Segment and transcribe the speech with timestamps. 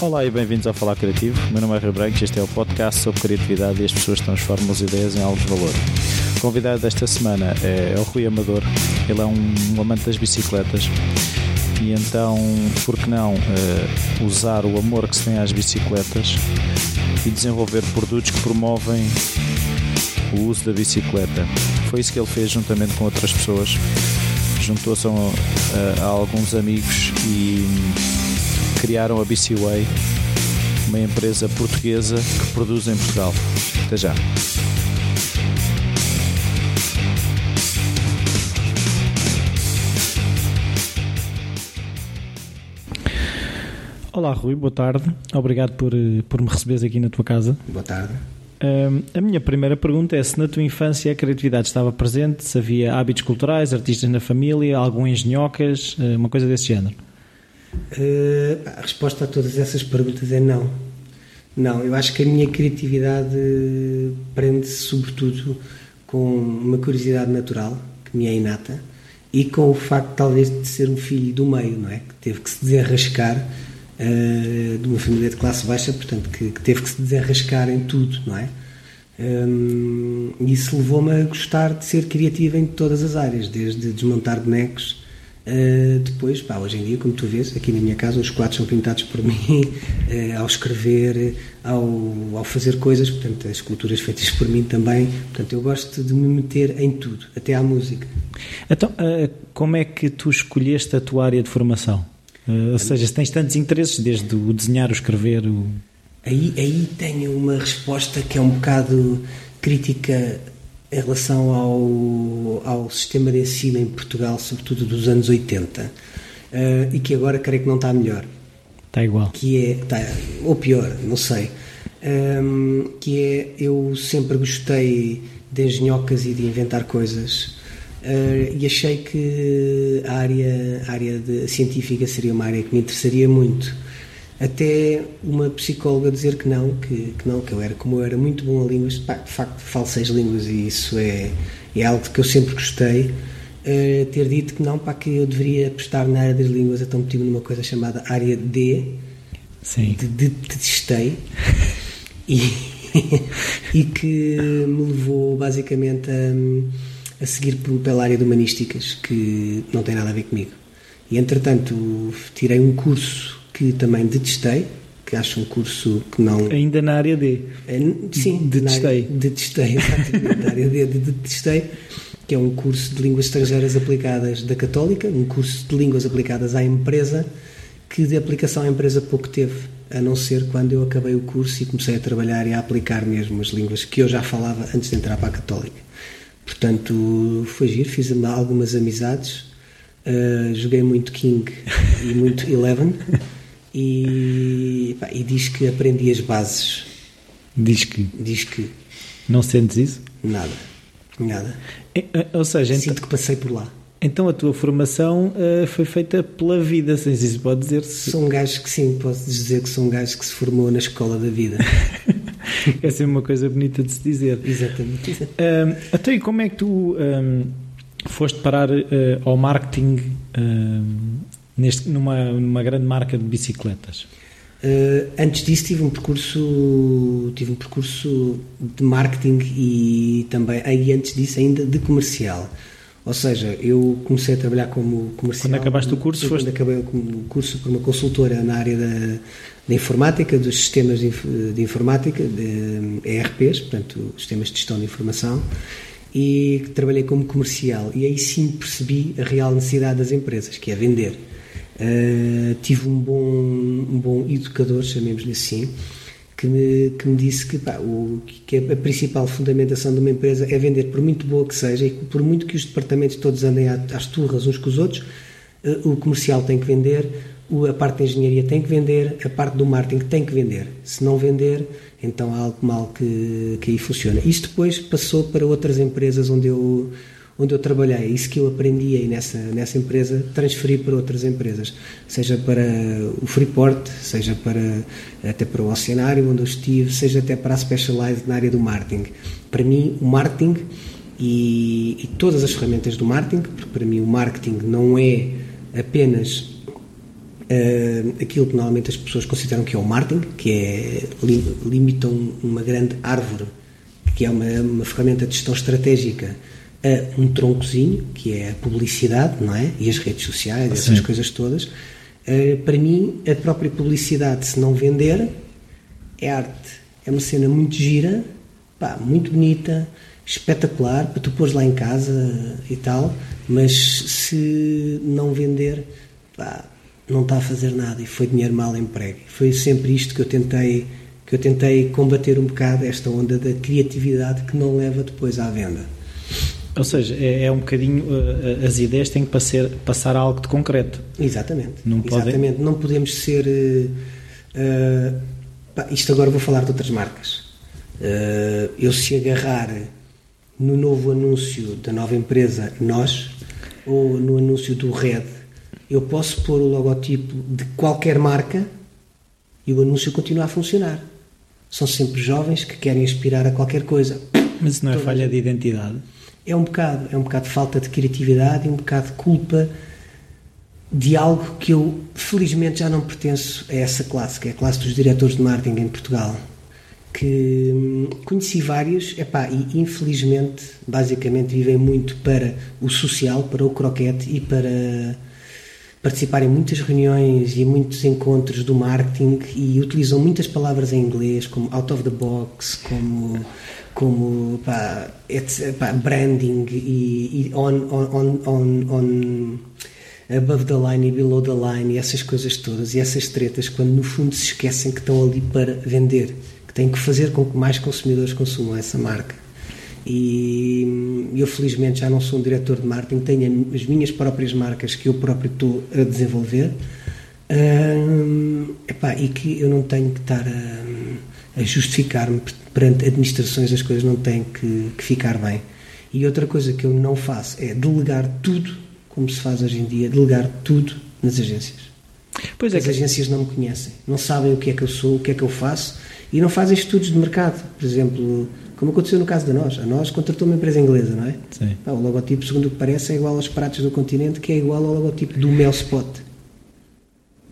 [0.00, 1.40] Olá e bem-vindos ao Falar Criativo.
[1.50, 4.20] Meu nome é Rui Branco e este é o podcast sobre criatividade e as pessoas
[4.20, 5.72] transformam as ideias em algo de valor.
[6.36, 8.62] O convidado desta semana é o Rui Amador.
[9.08, 10.84] Ele é um amante das bicicletas
[11.82, 12.38] e então,
[12.84, 16.36] por que não uh, usar o amor que se tem às bicicletas
[17.26, 19.04] e desenvolver produtos que promovem
[20.38, 21.44] o uso da bicicleta.
[21.90, 23.70] Foi isso que ele fez juntamente com outras pessoas.
[24.60, 27.66] Juntou-se a, a, a alguns amigos e
[28.80, 29.86] criaram a BCWay,
[30.88, 33.34] uma empresa portuguesa que produz em Portugal.
[33.86, 34.14] Até já.
[44.12, 45.04] Olá Rui, boa tarde.
[45.34, 45.92] Obrigado por,
[46.28, 47.56] por me receberes aqui na tua casa.
[47.68, 48.12] Boa tarde.
[48.62, 52.58] Um, a minha primeira pergunta é se na tua infância a criatividade estava presente, se
[52.58, 57.07] havia hábitos culturais, artistas na família, algum engenhocas, uma coisa desse género.
[57.74, 60.70] Uh, a resposta a todas essas perguntas é não.
[61.56, 63.36] Não, eu acho que a minha criatividade
[64.34, 65.56] prende-se sobretudo
[66.06, 68.80] com uma curiosidade natural, que me é inata,
[69.32, 71.98] e com o facto talvez de ser um filho do meio, não é?
[71.98, 76.60] Que teve que se desenrascar uh, de uma família de classe baixa, portanto, que, que,
[76.60, 78.48] teve que se desenrascar em tudo, não é?
[79.18, 85.04] Um, isso levou-me a gostar de ser criativa em todas as áreas, desde desmontar bonecos.
[85.48, 88.58] Uh, depois, pá, hoje em dia, como tu vês, aqui na minha casa os quadros
[88.58, 91.82] são pintados por mim, uh, ao escrever, ao,
[92.34, 95.06] ao fazer coisas, portanto, as esculturas feitas por mim também.
[95.32, 98.06] Portanto, eu gosto de me meter em tudo, até à música.
[98.68, 102.04] Então, uh, como é que tu escolheste a tua área de formação?
[102.72, 105.46] Ou seja, se tens tantos interesses, desde o desenhar, o escrever.
[105.46, 105.66] O...
[106.24, 109.22] Aí, aí tenho uma resposta que é um bocado
[109.60, 110.40] crítica
[110.90, 116.98] em relação ao, ao sistema de ensino em Portugal, sobretudo dos anos 80, uh, e
[116.98, 118.24] que agora creio que não está melhor.
[118.86, 119.30] Está igual.
[119.30, 119.98] Que é, está,
[120.44, 121.50] ou pior, não sei.
[122.02, 127.58] Um, que é, eu sempre gostei de engenhocas e de inventar coisas
[128.02, 132.80] Uh, e achei que a área, a área de, científica seria uma área que me
[132.80, 133.74] interessaria muito.
[134.40, 138.16] Até uma psicóloga dizer que não, que, que não, que eu era, como eu era
[138.16, 141.30] muito bom a línguas, pá, de facto falo seis línguas e isso é,
[141.74, 145.68] é algo que eu sempre gostei, uh, ter dito que não, para que eu deveria
[145.68, 148.84] apostar na área das línguas, então meti-me numa coisa chamada área D,
[149.60, 149.96] Sim.
[149.98, 151.18] de, de, detestei,
[152.28, 152.40] e,
[153.74, 154.36] e que
[154.68, 156.32] me levou basicamente a
[157.20, 160.52] a seguir pela área de humanísticas, que não tem nada a ver comigo.
[161.10, 164.68] E entretanto tirei um curso que também detestei,
[165.04, 166.46] que acho um curso que não.
[166.46, 167.40] Ainda na área D.
[167.66, 167.76] É,
[168.12, 169.02] sim, detestei.
[169.10, 171.64] Na detestei, exatamente, na área D de detestei,
[172.24, 176.54] que é um curso de línguas estrangeiras aplicadas da Católica, um curso de línguas aplicadas
[176.54, 177.26] à empresa,
[177.90, 181.60] que de aplicação à empresa pouco teve, a não ser quando eu acabei o curso
[181.60, 184.90] e comecei a trabalhar e a aplicar mesmo as línguas que eu já falava antes
[184.90, 185.88] de entrar para a Católica.
[186.46, 189.46] Portanto, foi giro, fiz algumas amizades,
[190.06, 191.52] uh, joguei muito King
[192.04, 192.94] e muito Eleven
[193.80, 196.84] e, pá, e diz que aprendi as bases.
[197.56, 198.08] Diz que?
[198.18, 198.70] Diz que.
[199.28, 200.00] Não sentes isso?
[200.22, 200.50] Nada,
[201.18, 201.56] nada.
[201.94, 203.70] É, ou seja, Sinto então, que passei por lá.
[204.00, 208.10] Então a tua formação uh, foi feita pela vida, se isso pode dizer -se.
[208.10, 210.78] Sou um gajo que sim, posso dizer que sou um gajo que se formou na
[210.78, 211.58] escola da vida.
[212.82, 214.38] é sempre uma coisa bonita de se dizer.
[214.44, 215.12] Exatamente.
[215.12, 217.44] Um, até e como é que tu um,
[218.06, 218.84] foste parar uh,
[219.24, 220.00] ao marketing
[220.36, 221.18] um,
[221.58, 224.06] neste, numa, numa grande marca de bicicletas?
[224.62, 231.14] Uh, antes disso tive um percurso tive um percurso de marketing e também aí antes
[231.14, 232.50] disso ainda de comercial
[233.04, 236.48] ou seja eu comecei a trabalhar como comercial quando acabaste o curso quando foste...
[236.48, 239.18] acabei o curso por uma consultora na área da
[239.68, 241.10] da informática, dos sistemas de,
[241.52, 245.42] de informática, de ERPs, portanto, sistemas de gestão de informação,
[246.14, 247.92] e trabalhei como comercial.
[247.94, 251.18] E aí sim percebi a real necessidade das empresas, que é vender.
[251.80, 255.68] Uh, tive um bom, um bom educador, chamemos-lhe assim,
[256.36, 260.46] que me, que me disse que, pá, o, que a principal fundamentação de uma empresa
[260.50, 263.68] é vender, por muito boa que seja, e por muito que os departamentos todos andem
[263.68, 265.04] às turras uns com os outros,
[265.64, 267.10] uh, o comercial tem que vender,
[267.68, 270.66] a parte da engenharia tem que vender, a parte do marketing tem que vender.
[270.84, 271.66] Se não vender,
[272.02, 274.20] então há algo mal que, que aí funciona.
[274.24, 276.90] Isto depois passou para outras empresas onde eu,
[277.38, 278.06] onde eu trabalhei.
[278.06, 281.72] Isso que eu aprendi aí nessa, nessa empresa, transferi para outras empresas.
[282.08, 282.62] Seja para
[283.22, 284.82] o Freeport, seja para,
[285.22, 288.58] até para o Oceanário, onde eu estive, seja até para a Specialized na área do
[288.58, 289.06] marketing.
[289.50, 290.56] Para mim, o marketing
[291.18, 295.28] e, e todas as ferramentas do marketing, porque para mim o marketing não é
[295.78, 296.38] apenas
[297.50, 301.08] uh, aquilo que normalmente as pessoas consideram que é o marketing, que é
[301.64, 303.46] limitam uma grande árvore,
[304.14, 306.36] que é uma, uma ferramenta de gestão estratégica,
[306.82, 309.70] a um troncozinho, que é a publicidade, não é?
[309.78, 311.64] E as redes sociais, essas coisas todas.
[311.64, 315.28] Uh, para mim, a própria publicidade, se não vender,
[316.20, 316.78] é arte.
[317.04, 318.22] É uma cena muito gira,
[318.78, 319.88] pá, muito bonita,
[320.24, 323.14] espetacular, para tu pôres lá em casa e tal,
[323.48, 325.84] mas se não vender,
[326.36, 326.64] pá,
[327.08, 329.20] não está a fazer nada e foi dinheiro mal emprego.
[329.26, 330.86] Foi sempre isto que eu tentei
[331.24, 335.50] que eu tentei combater um bocado esta onda da criatividade que não leva depois à
[335.50, 335.84] venda.
[336.78, 340.40] Ou seja, é, é um bocadinho uh, as ideias têm que passar, passar a algo
[340.40, 341.00] de concreto.
[341.18, 341.74] Exatamente.
[341.84, 342.52] Não Exatamente.
[342.52, 342.64] Podem...
[342.64, 343.90] Não podemos ser uh,
[344.54, 345.20] uh,
[345.74, 347.48] pá, isto agora vou falar de outras marcas.
[348.78, 349.68] eu se agarrar
[350.58, 353.30] no novo anúncio da nova empresa Nós
[353.84, 355.24] ou no anúncio do Red,
[355.90, 358.66] eu posso pôr o logotipo de qualquer marca
[359.66, 361.02] e o anúncio continua a funcionar.
[361.70, 364.20] São sempre jovens que querem aspirar a qualquer coisa.
[364.60, 365.96] Mas isso não é Toda falha de identidade?
[366.48, 369.68] É um bocado, é um bocado de falta de criatividade e um bocado de culpa
[370.90, 374.78] de algo que eu felizmente já não pertenço a essa classe, que é a classe
[374.78, 376.34] dos diretores de marketing em Portugal
[377.12, 383.70] que hum, conheci vários, epá, e infelizmente, basicamente, vivem muito para o social, para o
[383.70, 385.16] croquete e para
[386.00, 391.46] participar em muitas reuniões e muitos encontros do marketing e utilizam muitas palavras em inglês,
[391.46, 393.44] como out of the box, como
[393.98, 395.10] como pá,
[395.76, 399.58] pá, branding e, e on, on, on, on,
[400.30, 403.90] above the line e below the line e essas coisas todas e essas tretas quando
[403.90, 406.32] no fundo se esquecem que estão ali para vender
[406.72, 409.34] tem que fazer com que mais consumidores consumam essa marca.
[410.06, 414.94] E eu, felizmente, já não sou um diretor de marketing, tenho as minhas próprias marcas
[414.94, 416.70] que eu próprio estou a desenvolver
[418.86, 420.78] epá, e que eu não tenho que estar a,
[421.58, 422.40] a justificar-me
[422.72, 425.60] perante administrações, as coisas não têm que, que ficar bem.
[426.12, 428.74] E outra coisa que eu não faço é delegar tudo,
[429.08, 431.88] como se faz hoje em dia, delegar tudo nas agências.
[432.56, 432.90] Pois é As que...
[432.90, 435.34] agências não me conhecem, não sabem o que é que eu sou, o que é
[435.34, 435.98] que eu faço
[436.32, 437.62] e não fazem estudos de mercado.
[437.78, 439.78] Por exemplo, como aconteceu no caso da nós.
[439.78, 441.34] A nós contratou uma empresa inglesa, não é?
[441.50, 441.76] Sim.
[441.86, 444.84] o logotipo, segundo o que parece, é igual aos pratos do continente, que é igual
[444.84, 446.06] ao logotipo do Mel Spot.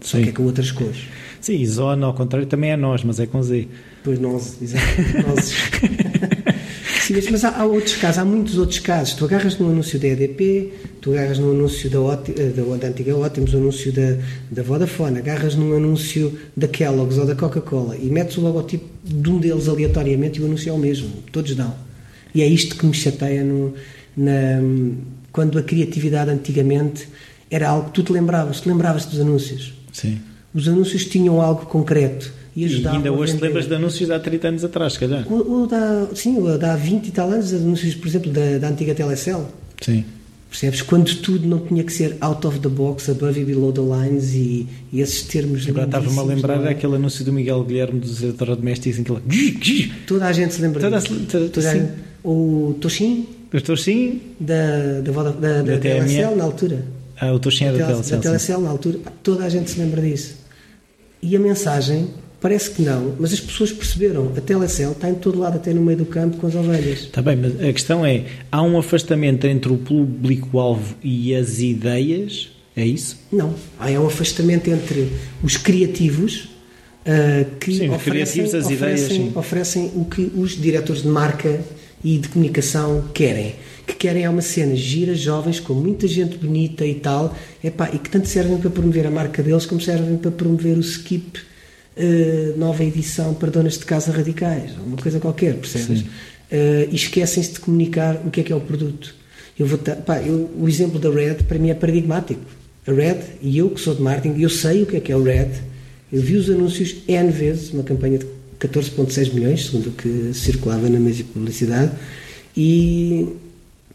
[0.01, 0.25] Só Sim.
[0.25, 1.05] que é com outras cores.
[1.47, 3.69] Sim, Zona, ao contrário, também é nós, mas é com Z.
[4.03, 4.85] Pois nós, exato.
[5.29, 5.55] nós.
[7.07, 9.15] Sim, mas há, há, outros casos, há muitos outros casos.
[9.15, 11.99] Tu agarras no anúncio da EDP, tu agarras no anúncio da,
[12.37, 14.17] eh, da, da antiga Ótimos, o anúncio da,
[14.51, 19.31] da Vodafone, agarras num anúncio da Kellogg's ou da Coca-Cola e metes o logotipo de
[19.31, 21.11] um deles aleatoriamente e o anúncio é o mesmo.
[21.31, 21.73] Todos dão.
[22.35, 23.73] E é isto que me chateia no,
[24.17, 24.33] na,
[25.31, 27.09] quando a criatividade antigamente
[27.49, 29.75] era algo que tu te lembravas, te lembravas dos anúncios.
[29.93, 30.19] Sim.
[30.57, 32.95] Os anúncios tinham algo concreto e ajudavam.
[32.95, 35.27] E ainda hoje te lembras de anúncios de há 30 anos atrás, se calhar?
[35.69, 38.95] Da, sim, o da há 20 e tal anos, anúncios, por exemplo, da, da antiga
[38.95, 39.47] Telecel.
[39.83, 40.03] Sim.
[40.49, 40.81] Percebes?
[40.81, 44.33] Quando tudo não tinha que ser out of the box, above e below the lines
[44.33, 45.69] e, e esses termos.
[45.69, 46.71] Agora estava-me a lembrar é?
[46.71, 49.93] aquele anúncio do Miguel Guilherme dos eletrodomésticos em que ele.
[50.07, 51.15] Toda a gente se lembra toda, disso.
[51.31, 51.95] Toda, toda, toda
[52.25, 53.27] o Toshin.
[53.53, 54.21] O Toshin.
[54.41, 56.85] Da, da, da, da, da Telecel na altura.
[57.21, 58.17] Ah, o Toshin era da Telecel.
[58.17, 58.99] Da Telecel na altura.
[59.23, 60.46] Toda a gente se lembra disso.
[61.23, 62.09] E a mensagem
[62.41, 64.31] Parece que não, mas as pessoas perceberam.
[64.37, 67.01] A Telecel está em todo lado, até no meio do campo, com as ovelhas.
[67.01, 72.51] Está bem, mas a questão é: há um afastamento entre o público-alvo e as ideias?
[72.77, 73.19] É isso?
[73.33, 73.55] Não.
[73.81, 75.11] Há um afastamento entre
[75.43, 76.51] os criativos
[77.07, 81.61] uh, que sim, oferecem, criativos, as oferecem, ideias, oferecem o que os diretores de marca
[82.07, 83.57] e de comunicação querem.
[83.85, 87.99] Que querem é uma cena gira, jovens, com muita gente bonita e tal, epá, e
[87.99, 91.41] que tanto servem para promover a marca deles como servem para promover o skip
[91.97, 96.03] uh, nova edição para donas de casa radicais, uma coisa qualquer, percebes?
[96.03, 99.13] Uh, e esquecem-se de comunicar o que é que é o produto.
[99.59, 102.41] Eu vou pá, eu, o exemplo da Red para mim é paradigmático.
[102.87, 105.17] A Red, e eu que sou de marketing, eu sei o que é que é
[105.17, 105.51] o Red,
[106.13, 108.27] eu vi os anúncios N vezes, uma campanha de
[108.59, 111.93] 14,6 milhões, segundo o que circulava na mesa de publicidade,
[112.57, 113.29] e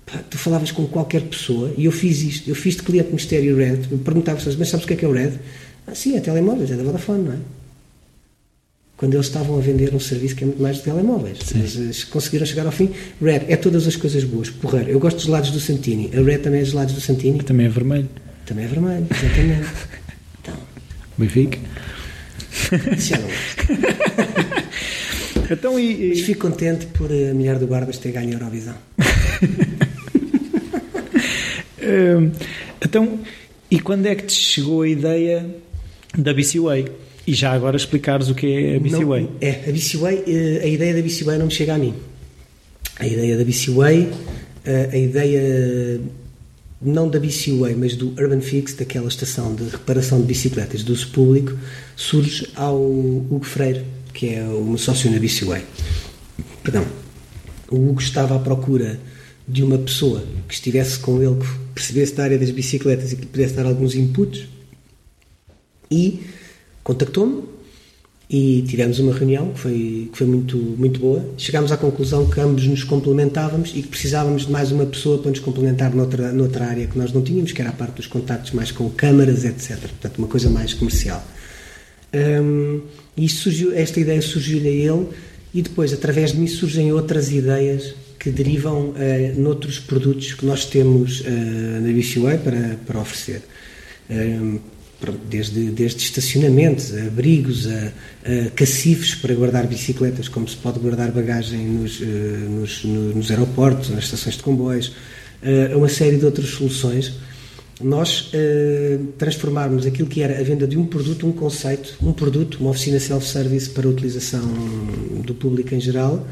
[0.06, 3.56] pá, tu falavas com qualquer pessoa, e eu fiz isto, eu fiz de cliente mistério
[3.58, 5.34] Red, perguntava-se, mas sabes o que é que é o Red?
[5.88, 7.38] Ah, sim, é telemóveis, é da Vodafone, não é?
[9.02, 11.40] quando eles estavam a vender um serviço que é muito mais de telemóveis.
[11.56, 12.92] Mas eh, conseguiram chegar ao fim.
[13.20, 14.52] Red é todas as coisas boas.
[14.52, 14.92] Porreiro.
[14.92, 16.12] Eu gosto dos lados do Santini.
[16.16, 17.42] A Red também é dos lados do Santini.
[17.42, 18.08] Também é vermelho.
[18.46, 19.70] Também é vermelho, exatamente.
[20.40, 20.54] então.
[21.18, 21.58] Benfica.
[23.00, 24.42] Já não
[25.52, 26.10] então, e, e...
[26.10, 28.76] Mas fico contente por a Mulher do Barbas ter ganho a Eurovisão.
[31.82, 32.32] um,
[32.84, 33.20] então,
[33.70, 35.46] e quando é que te chegou a ideia
[36.18, 36.92] da BCWay.
[37.26, 39.24] E já agora explicares o que é a BCWay.
[39.24, 41.94] Não, é, a BCWay, eh, a ideia da BCWay não me chega a mim.
[43.00, 44.10] A ideia da BCWay,
[44.66, 46.02] eh, a ideia
[46.82, 51.10] não da BCWay, mas do Urban Fix, daquela estação de reparação de bicicletas do uso
[51.10, 51.56] público,
[51.96, 55.64] surge ao Hugo Freire, que é meu sócio na BCWay.
[56.64, 56.86] Perdão.
[57.70, 59.00] O Hugo estava à procura
[59.48, 63.26] de uma pessoa que estivesse com ele, que percebesse da área das bicicletas e que
[63.26, 64.48] pudesse dar alguns inputs
[65.90, 66.22] e
[66.84, 67.44] contactou-me
[68.30, 71.26] e tivemos uma reunião que foi, que foi muito, muito boa.
[71.38, 75.32] Chegámos à conclusão que ambos nos complementávamos e que precisávamos de mais uma pessoa para
[75.32, 78.54] nos complementar noutra, noutra área que nós não tínhamos, que era a parte dos contactos
[78.54, 79.78] mais com câmaras, etc.
[79.80, 81.22] Portanto, uma coisa mais comercial.
[82.14, 82.82] Um,
[83.16, 85.08] e surgiu, esta ideia surgiu-lhe a ele
[85.54, 88.96] e depois, através de mim, surgem outras ideias que derivam uh,
[89.40, 91.26] noutros produtos que nós temos uh,
[91.82, 93.42] na BCUA para, para oferecer.
[94.10, 94.60] Um,
[95.28, 97.92] desde, desde estacionamentos, a abrigos, a,
[98.24, 103.90] a, cacifes para guardar bicicletas, como se pode guardar bagagem nos, uh, nos, nos, aeroportos,
[103.90, 104.90] nas estações de comboios,
[105.42, 107.14] uh, uma série de outras soluções.
[107.84, 112.58] Nós uh, transformarmos aquilo que era a venda de um produto, um conceito, um produto,
[112.60, 114.42] uma oficina self-service para utilização
[115.26, 116.28] do público em geral,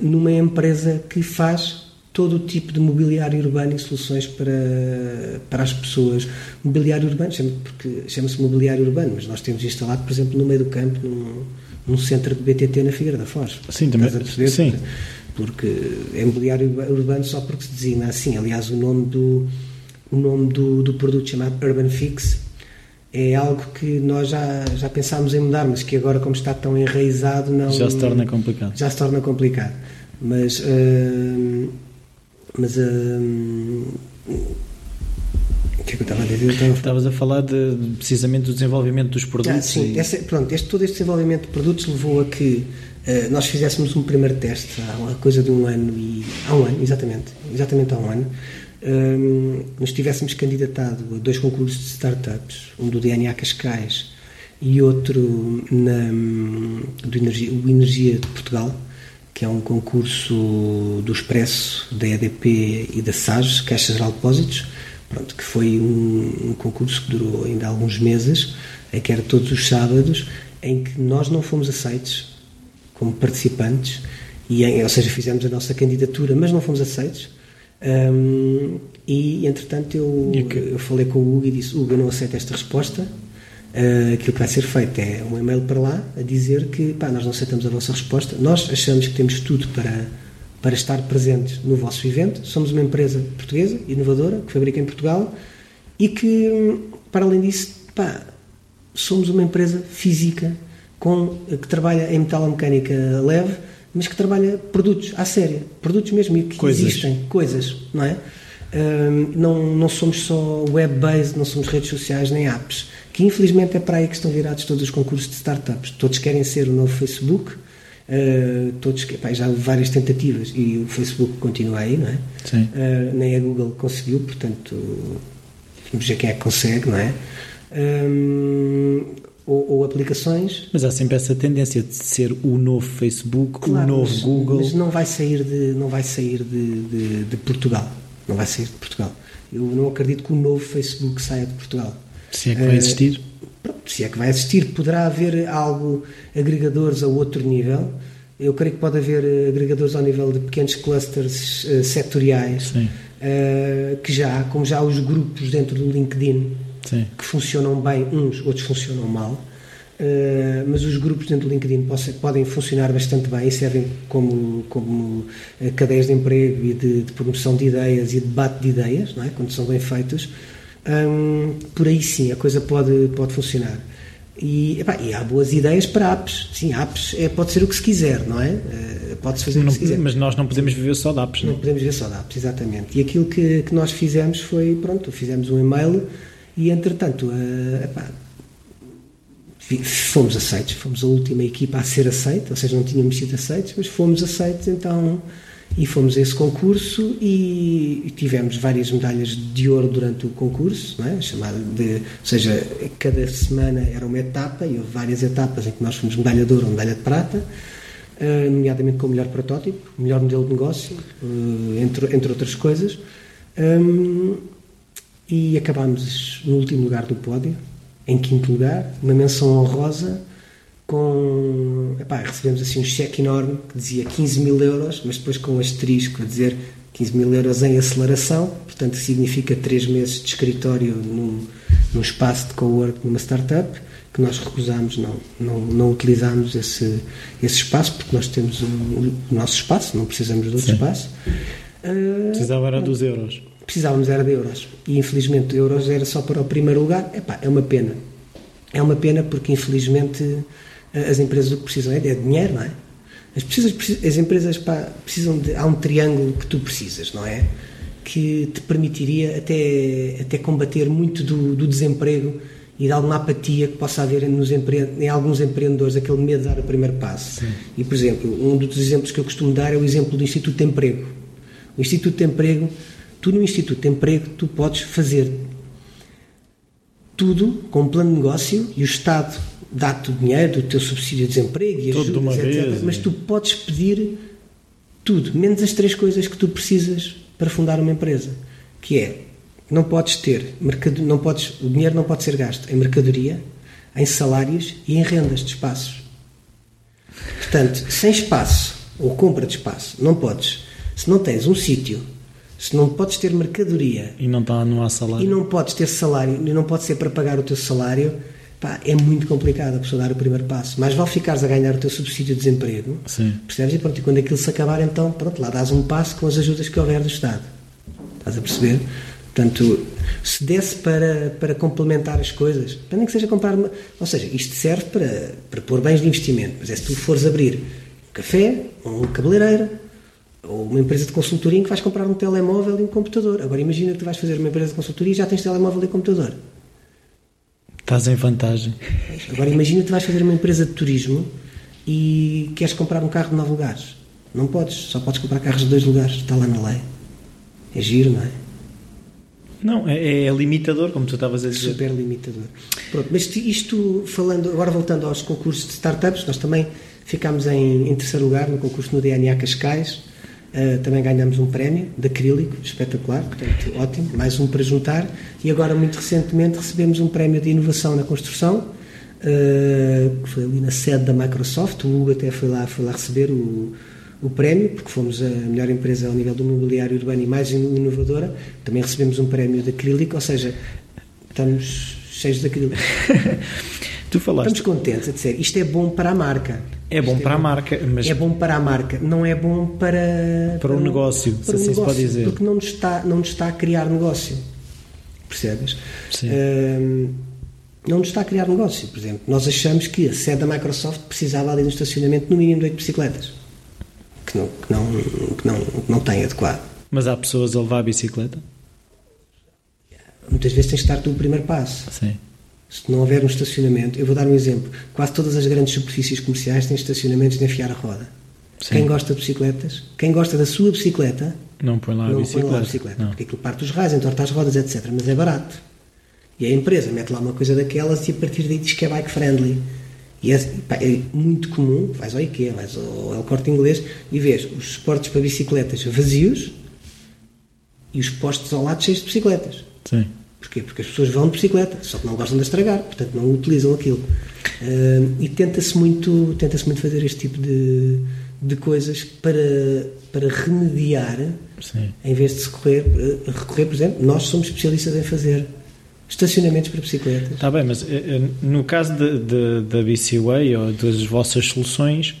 [0.00, 5.72] numa empresa que faz todo o tipo de mobiliário urbano e soluções para, para as
[5.72, 6.26] pessoas.
[6.62, 7.30] Mobiliário urbano,
[7.62, 11.44] porque chama-se mobiliário urbano, mas nós temos instalado, por exemplo, no meio do campo, num,
[11.86, 13.60] num centro de BTT na Figueira da Foz.
[13.70, 14.10] Sim, também.
[14.48, 14.74] Sim.
[15.34, 15.72] Porque
[16.14, 18.36] é mobiliário urbano só porque se designa assim.
[18.36, 19.48] Aliás, o nome do,
[20.10, 22.50] o nome do, do produto chamado Urban Fix
[23.12, 26.78] é algo que nós já, já pensámos em mudar, mas que agora, como está tão
[26.78, 27.70] enraizado, não.
[27.70, 28.76] Já se torna complicado.
[28.76, 29.72] Já se torna complicado.
[30.20, 30.60] Mas.
[30.60, 31.70] Uh,
[32.56, 32.76] mas.
[32.76, 33.84] Uh,
[35.78, 36.52] o que é que eu estava a dizer?
[36.52, 36.72] Estava...
[36.72, 39.58] Estavas a falar de, precisamente do desenvolvimento dos produtos.
[39.58, 39.98] Ah, sim, e...
[39.98, 42.64] essa, pronto, este, todo este desenvolvimento de produtos levou a que
[43.08, 46.24] uh, nós fizéssemos um primeiro teste há coisa de um ano e.
[46.48, 47.32] Há um ano, exatamente.
[47.52, 48.26] Exatamente há um ano.
[48.82, 54.12] Um, nos tivéssemos candidatado a dois concursos de startups, um do DNA Cascais
[54.60, 56.10] e outro na,
[57.06, 58.74] do Energia, o Energia de Portugal,
[59.34, 64.66] que é um concurso do Expresso, da EDP e da SAGES, Caixa Geral de Depósitos,
[65.08, 68.54] pronto, que foi um, um, concurso que durou ainda alguns meses,
[68.92, 70.26] em que era todos os sábados,
[70.62, 72.36] em que nós não fomos aceitos
[72.94, 74.02] como participantes,
[74.48, 77.30] e ou seja, fizemos a nossa candidatura, mas não fomos aceitos.
[77.82, 82.36] Um, e entretanto eu, eu falei com o Hugo e disse: Hugo, eu não aceito
[82.36, 83.06] esta resposta,
[83.70, 84.98] Uh, aquilo que vai ser feito.
[84.98, 88.34] É um e-mail para lá a dizer que pá, nós não aceitamos a vossa resposta,
[88.40, 90.08] nós achamos que temos tudo para,
[90.60, 95.32] para estar presentes no vosso evento, somos uma empresa portuguesa, inovadora, que fabrica em Portugal
[96.00, 96.80] e que,
[97.12, 98.26] para além disso, pá,
[98.92, 100.52] somos uma empresa física
[100.98, 102.92] com, que trabalha em metalomecânica
[103.24, 103.54] leve,
[103.94, 106.80] mas que trabalha produtos à séria, produtos mesmo que coisas.
[106.80, 108.16] existem, coisas, não é?
[108.72, 113.80] Uh, não, não somos só web-based, não somos redes sociais nem apps que infelizmente é
[113.80, 115.90] para aí que estão virados todos os concursos de startups.
[115.90, 121.36] Todos querem ser o novo Facebook, uh, todos, já houve várias tentativas e o Facebook
[121.38, 122.18] continua aí, não é?
[122.44, 122.68] Sim.
[122.74, 124.74] Uh, nem a Google conseguiu, portanto,
[125.92, 127.12] vamos ver quem é que consegue, não é?
[127.72, 129.04] Um,
[129.50, 130.68] ou, ou, aplicações.
[130.72, 134.60] Mas há sempre essa tendência de ser o novo Facebook, claro, o novo mas, Google.
[134.60, 137.90] Mas não vai sair de, não vai sair de, de, de Portugal.
[138.28, 139.12] Não vai sair de Portugal.
[139.52, 141.92] Eu não acredito que o novo Facebook saia de Portugal.
[142.30, 143.20] Se é que vai existir?
[143.66, 146.04] Uh, se é que vai existir, poderá haver algo,
[146.36, 147.90] agregadores a outro nível.
[148.38, 153.96] Eu creio que pode haver eh, agregadores ao nível de pequenos clusters uh, setoriais, uh,
[154.02, 156.56] que já, como já os grupos dentro do LinkedIn,
[156.88, 157.06] Sim.
[157.16, 159.32] que funcionam bem, uns, outros funcionam mal.
[160.00, 164.62] Uh, mas os grupos dentro do LinkedIn possam, podem funcionar bastante bem e servem como,
[164.70, 165.26] como
[165.76, 169.28] cadeias de emprego e de, de, promoção de ideias e debate de ideias, não é?
[169.28, 170.30] quando são bem feitos
[170.88, 173.78] hum, por aí sim a coisa pode, pode funcionar.
[174.40, 176.48] E, epá, e, há boas ideias para apps.
[176.54, 178.48] Sim, apps é, pode ser o que se quiser, não é?
[178.48, 179.98] Uh, Pode-se fazer não, o que se quiser.
[179.98, 181.60] Mas nós não podemos viver só de apps, não, não é?
[181.60, 182.98] podemos viver só de apps, exatamente.
[182.98, 186.08] E aquilo que, que nós fizemos foi, pronto, fizemos um e-mail
[186.60, 188.10] e, entretanto, uh, epá,
[189.82, 190.74] fomos aceitos.
[190.74, 194.22] Fomos a última equipa a ser aceita, ou seja, não tínhamos sido aceitos, mas fomos
[194.22, 195.22] aceitos, então
[195.78, 201.20] e fomos a esse concurso e tivemos várias medalhas de ouro durante o concurso, é?
[201.20, 202.66] chamado de, ou seja,
[202.98, 206.52] cada semana era uma etapa e houve várias etapas em que nós fomos medalha de
[206.52, 210.96] ouro ou medalha de prata, uh, nomeadamente com o melhor protótipo, melhor modelo de negócio,
[211.22, 212.98] uh, entre, entre outras coisas.
[215.30, 217.56] E acabámos no último lugar do pódio,
[218.06, 220.20] em quinto lugar, uma menção honrosa
[220.86, 221.94] com.
[222.00, 225.60] Epá, recebemos assim um cheque enorme que dizia 15 mil euros, mas depois com um
[225.60, 226.56] asterisco a dizer
[226.92, 231.46] 15 mil euros em aceleração, portanto significa 3 meses de escritório num,
[231.94, 233.80] num espaço de co-work numa startup,
[234.12, 236.98] que nós recusámos, não, não, não utilizámos esse,
[237.40, 240.72] esse espaço, porque nós temos o, o nosso espaço, não precisamos de outro Sim.
[240.72, 241.08] espaço.
[241.84, 243.40] Uh, Precisava era dos euros.
[243.70, 244.66] Precisávamos era de euros.
[244.88, 247.08] E infelizmente euros era só para o primeiro lugar.
[247.14, 247.94] Epá, é uma pena.
[248.72, 250.38] É uma pena porque infelizmente
[250.92, 252.70] as empresas o que precisam é de dinheiro, não é?
[253.36, 255.54] As, precisas, as empresas pá, precisam de.
[255.54, 257.44] Há um triângulo que tu precisas, não é?
[258.02, 262.40] Que te permitiria até, até combater muito do, do desemprego
[262.76, 264.88] e de alguma apatia que possa haver nos empre...
[264.98, 267.38] em alguns empreendedores, aquele medo de dar o primeiro passo.
[267.38, 267.52] Sim.
[267.78, 270.56] E, por exemplo, um dos exemplos que eu costumo dar é o exemplo do Instituto
[270.56, 271.06] de Emprego.
[271.78, 272.68] O Instituto de Emprego,
[273.20, 275.30] tu no Instituto de Emprego, tu podes fazer
[277.16, 279.38] tudo com um plano de negócio e o Estado
[279.70, 282.44] dá-te o dinheiro do teu subsídio de desemprego e ajudas, uma etc.
[282.44, 284.18] Vez, mas tu podes pedir
[285.04, 288.30] tudo, menos as três coisas que tu precisas para fundar uma empresa,
[288.80, 289.22] que é
[289.70, 293.42] não podes ter mercado, não podes, o dinheiro não pode ser gasto em mercadoria,
[293.94, 296.02] em salários e em rendas de espaços.
[297.38, 300.64] Portanto, sem espaço ou compra de espaço, não podes.
[300.96, 302.00] Se não tens um sítio,
[302.60, 305.86] se não podes ter mercadoria e não está não há salário e não podes ter
[305.86, 308.12] salário e não pode ser para pagar o teu salário,
[308.60, 310.78] pá, é muito complicado a pessoa dar o primeiro passo.
[310.78, 313.32] Mas vale ficares a ganhar o teu subsídio de desemprego, Sim.
[313.46, 313.74] percebes?
[313.76, 316.36] E pronto, e quando aquilo se acabar, então, pronto, lá dás um passo com as
[316.36, 317.40] ajudas que houver do Estado.
[318.18, 318.78] Estás a perceber?
[319.34, 319.86] Portanto,
[320.22, 323.70] se desse para, para complementar as coisas, para nem que seja comprar uma.
[323.98, 327.24] Ou seja, isto serve para, para pôr bens de investimento, mas é se tu fores
[327.24, 329.70] abrir um café, um cabeleireiro,
[330.50, 333.40] ou uma empresa de consultoria em que vais comprar um telemóvel e um computador.
[333.40, 335.86] Agora imagina que tu vais fazer uma empresa de consultoria e já tens telemóvel e
[335.86, 336.34] computador.
[337.80, 338.74] Estás em vantagem.
[339.32, 341.26] Agora imagina que tu vais fazer uma empresa de turismo
[341.86, 343.96] e queres comprar um carro de nove lugares.
[344.34, 346.80] Não podes, só podes comprar carros de dois lugares, está lá na lei.
[347.74, 348.30] É giro, não é?
[349.62, 351.72] Não, é, é limitador, como tu estavas a dizer.
[351.72, 352.44] Super limitador.
[352.90, 356.66] Pronto, mas isto, falando, agora voltando aos concursos de startups, nós também
[357.04, 360.09] ficámos em, em terceiro lugar no concurso no DNA Cascais.
[360.52, 365.06] Uh, também ganhamos um prémio de acrílico, espetacular, portanto, ótimo, mais um para juntar.
[365.44, 370.60] E agora, muito recentemente, recebemos um prémio de inovação na construção, uh, que foi ali
[370.60, 371.84] na sede da Microsoft.
[371.84, 373.74] O Hugo até foi lá, foi lá receber o,
[374.20, 378.34] o prémio, porque fomos a melhor empresa ao nível do mobiliário urbano e mais inovadora.
[378.64, 380.52] Também recebemos um prémio de acrílico, ou seja,
[381.30, 382.74] estamos cheios de acrílico.
[384.10, 384.52] tu falaste.
[384.52, 387.38] Estamos contentes a dizer, isto é bom para a marca é bom para é a
[387.38, 388.06] marca, mas.
[388.08, 390.58] É bom para a marca, não é bom para.
[390.60, 392.24] Para, o negócio, para se assim negócio, se pode dizer.
[392.24, 394.36] Porque não nos, está, não nos está a criar negócio.
[395.28, 395.76] Percebes?
[396.10, 396.28] Sim.
[397.86, 398.88] não nos está a criar negócio.
[398.88, 402.36] Por exemplo, nós achamos que a sede da Microsoft precisava ali de um estacionamento no
[402.36, 403.32] mínimo de 8 bicicletas.
[404.26, 404.92] Que não, que não,
[405.36, 406.60] que não, que não tem adequado.
[406.90, 408.38] Mas há pessoas a levar a bicicleta?
[410.28, 411.88] Muitas vezes tens de estar tu o primeiro passo.
[411.92, 412.16] Sim
[412.70, 414.70] se não houver um estacionamento, eu vou dar um exemplo.
[414.94, 418.08] Quase todas as grandes superfícies comerciais têm estacionamentos de enfiar a roda.
[418.60, 418.76] Sim.
[418.76, 422.46] Quem gosta de bicicletas, quem gosta da sua bicicleta, não põe lá a bicicleta.
[422.46, 424.86] Põe lá a bicicleta porque aquilo parte os raios, entorta as rodas, etc.
[424.92, 425.60] Mas é barato.
[426.38, 428.88] E a empresa mete lá uma coisa daquelas e a partir daí diz que é
[428.88, 429.60] bike friendly.
[430.22, 434.20] E é, pá, é muito comum, vais ao IKEA, vais ao El Corte Inglês e
[434.20, 436.52] vês os suportes para bicicletas vazios
[437.92, 439.64] e os postos ao lado cheios de bicicletas.
[439.84, 440.06] Sim.
[440.40, 440.62] Porquê?
[440.62, 443.74] Porque as pessoas vão de bicicleta, só que não gostam de estragar, portanto não utilizam
[443.74, 443.98] aquilo.
[444.62, 448.00] Uh, e tenta-se muito, tenta-se muito fazer este tipo de,
[448.40, 451.18] de coisas para, para remediar,
[451.60, 451.92] Sim.
[452.02, 452.84] em vez de se recorrer,
[453.26, 455.46] recorrer, por exemplo, nós somos especialistas em fazer
[456.08, 457.32] estacionamentos para bicicletas.
[457.32, 462.16] Está bem, mas eh, eh, no caso da BCWay ou das vossas soluções,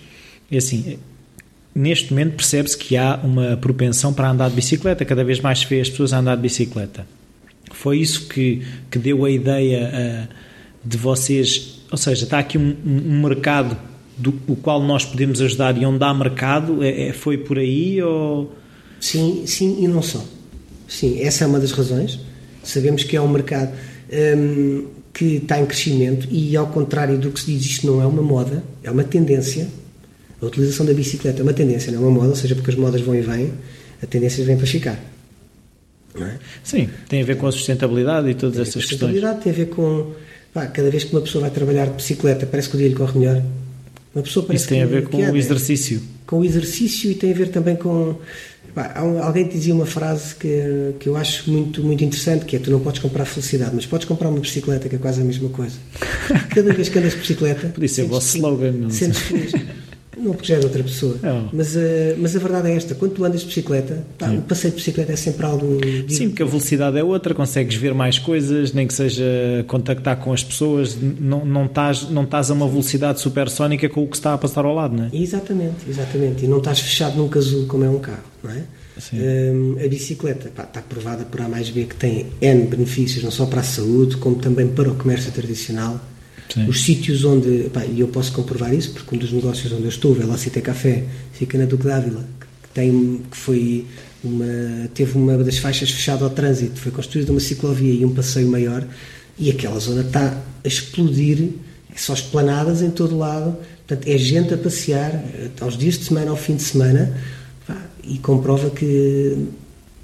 [0.50, 0.98] é assim,
[1.74, 5.66] neste momento percebe-se que há uma propensão para andar de bicicleta, cada vez mais se
[5.66, 7.06] vê as pessoas a andar de bicicleta.
[7.70, 10.34] Foi isso que, que deu a ideia uh,
[10.84, 13.76] de vocês, ou seja, está aqui um, um, mercado
[14.16, 18.02] do o qual nós podemos ajudar e onde há mercado, é, é, foi por aí
[18.02, 18.54] ou...
[19.00, 20.22] Sim, sim e não só.
[20.86, 22.20] Sim, essa é uma das razões.
[22.62, 23.72] Sabemos que é um mercado
[24.36, 28.06] um, que está em crescimento e, ao contrário do que se diz, isto não é
[28.06, 29.68] uma moda, é uma tendência.
[30.40, 32.76] A utilização da bicicleta é uma tendência, não é uma moda, ou seja, porque as
[32.76, 33.52] modas vão e vêm,
[34.02, 34.98] a tendência vem para ficar.
[36.18, 36.38] É?
[36.64, 38.88] Sim, tem a ver com a sustentabilidade e todas essas questões.
[38.88, 40.12] Sustentabilidade tem a ver com.
[40.52, 42.94] Pá, cada vez que uma pessoa vai trabalhar de bicicleta, parece que o dia lhe
[42.94, 43.42] corre melhor.
[44.14, 46.02] Uma pessoa parece Isso tem que, a ver com o exercício.
[46.26, 48.16] Com o exercício e tem a ver também com.
[49.22, 52.80] Alguém dizia uma frase que, que eu acho muito, muito interessante, que é tu não
[52.80, 55.76] podes comprar felicidade, mas podes comprar uma bicicleta, que é quase a mesma coisa.
[56.54, 57.68] Cada vez que andas de bicicleta...
[57.68, 58.70] Podia ser o vosso slogan.
[58.70, 59.52] Não sentes feliz.
[60.20, 61.18] Não, porque já é de outra pessoa.
[61.52, 61.80] Mas, uh,
[62.18, 65.12] mas a verdade é esta: quando tu andas de bicicleta, pá, o passeio de bicicleta
[65.12, 65.80] é sempre algo.
[66.08, 69.24] Sim, porque a velocidade é outra, consegues ver mais coisas, nem que seja
[69.66, 74.06] contactar com as pessoas, não, não, estás, não estás a uma velocidade supersónica com o
[74.06, 75.10] que está a passar ao lado, não é?
[75.12, 76.44] Exatamente, exatamente.
[76.44, 78.64] E não estás fechado num casulo como é um carro, não é?
[79.14, 83.30] Um, a bicicleta pá, está provada por A mais B que tem N benefícios, não
[83.30, 85.98] só para a saúde, como também para o comércio tradicional
[86.52, 86.66] Sim.
[86.68, 90.12] Os sítios onde, e eu posso comprovar isso, porque um dos negócios onde eu estou,
[90.12, 92.24] o Velocité Café, fica na Duque Dávila,
[92.62, 93.86] que, tem, que foi
[94.22, 98.48] uma, teve uma das faixas fechada ao trânsito, foi construída uma ciclovia e um passeio
[98.48, 98.86] maior,
[99.38, 101.50] e aquela zona está a explodir,
[101.94, 106.04] é só esplanadas em todo lado, portanto é gente a passear eh, aos dias de
[106.04, 107.16] semana, ao fim de semana,
[108.04, 109.36] e comprova que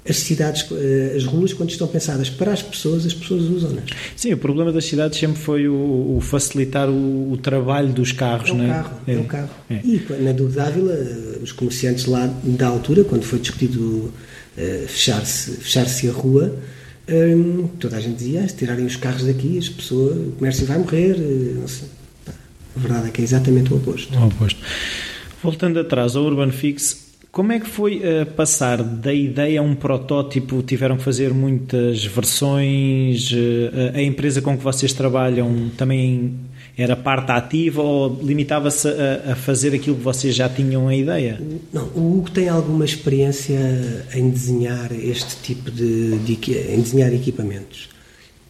[0.09, 3.83] as cidades, eh, as ruas, quando estão pensadas para as pessoas, as pessoas usam-nas.
[4.15, 8.49] Sim, o problema das cidades sempre foi o, o facilitar o, o, trabalho dos carros,
[8.49, 8.67] é o não é?
[8.69, 9.49] Carro, é, é o carro.
[9.69, 9.79] É.
[9.83, 10.95] E na Duque Ávila,
[11.41, 16.57] os comerciantes lá da altura, quando foi discutido uh, fechar-se fechar a rua,
[17.09, 20.77] um, toda a gente dizia, se tirarem os carros daqui, as pessoas, o comércio vai
[20.77, 21.65] morrer, uh,
[22.75, 24.17] A verdade é que é exatamente o oposto.
[24.17, 24.59] O oposto.
[25.43, 27.06] Voltando atrás ao Urban Fix,
[27.37, 30.63] como é que foi uh, passar da ideia a um protótipo?
[30.63, 33.31] Tiveram que fazer muitas versões?
[33.31, 36.33] Uh, a empresa com que vocês trabalham também
[36.75, 41.39] era parte ativa ou limitava-se a, a, fazer aquilo que vocês já tinham a ideia?
[41.71, 43.59] Não, o Hugo tem alguma experiência
[44.15, 46.33] em desenhar este tipo de, de
[46.73, 47.87] em desenhar equipamentos.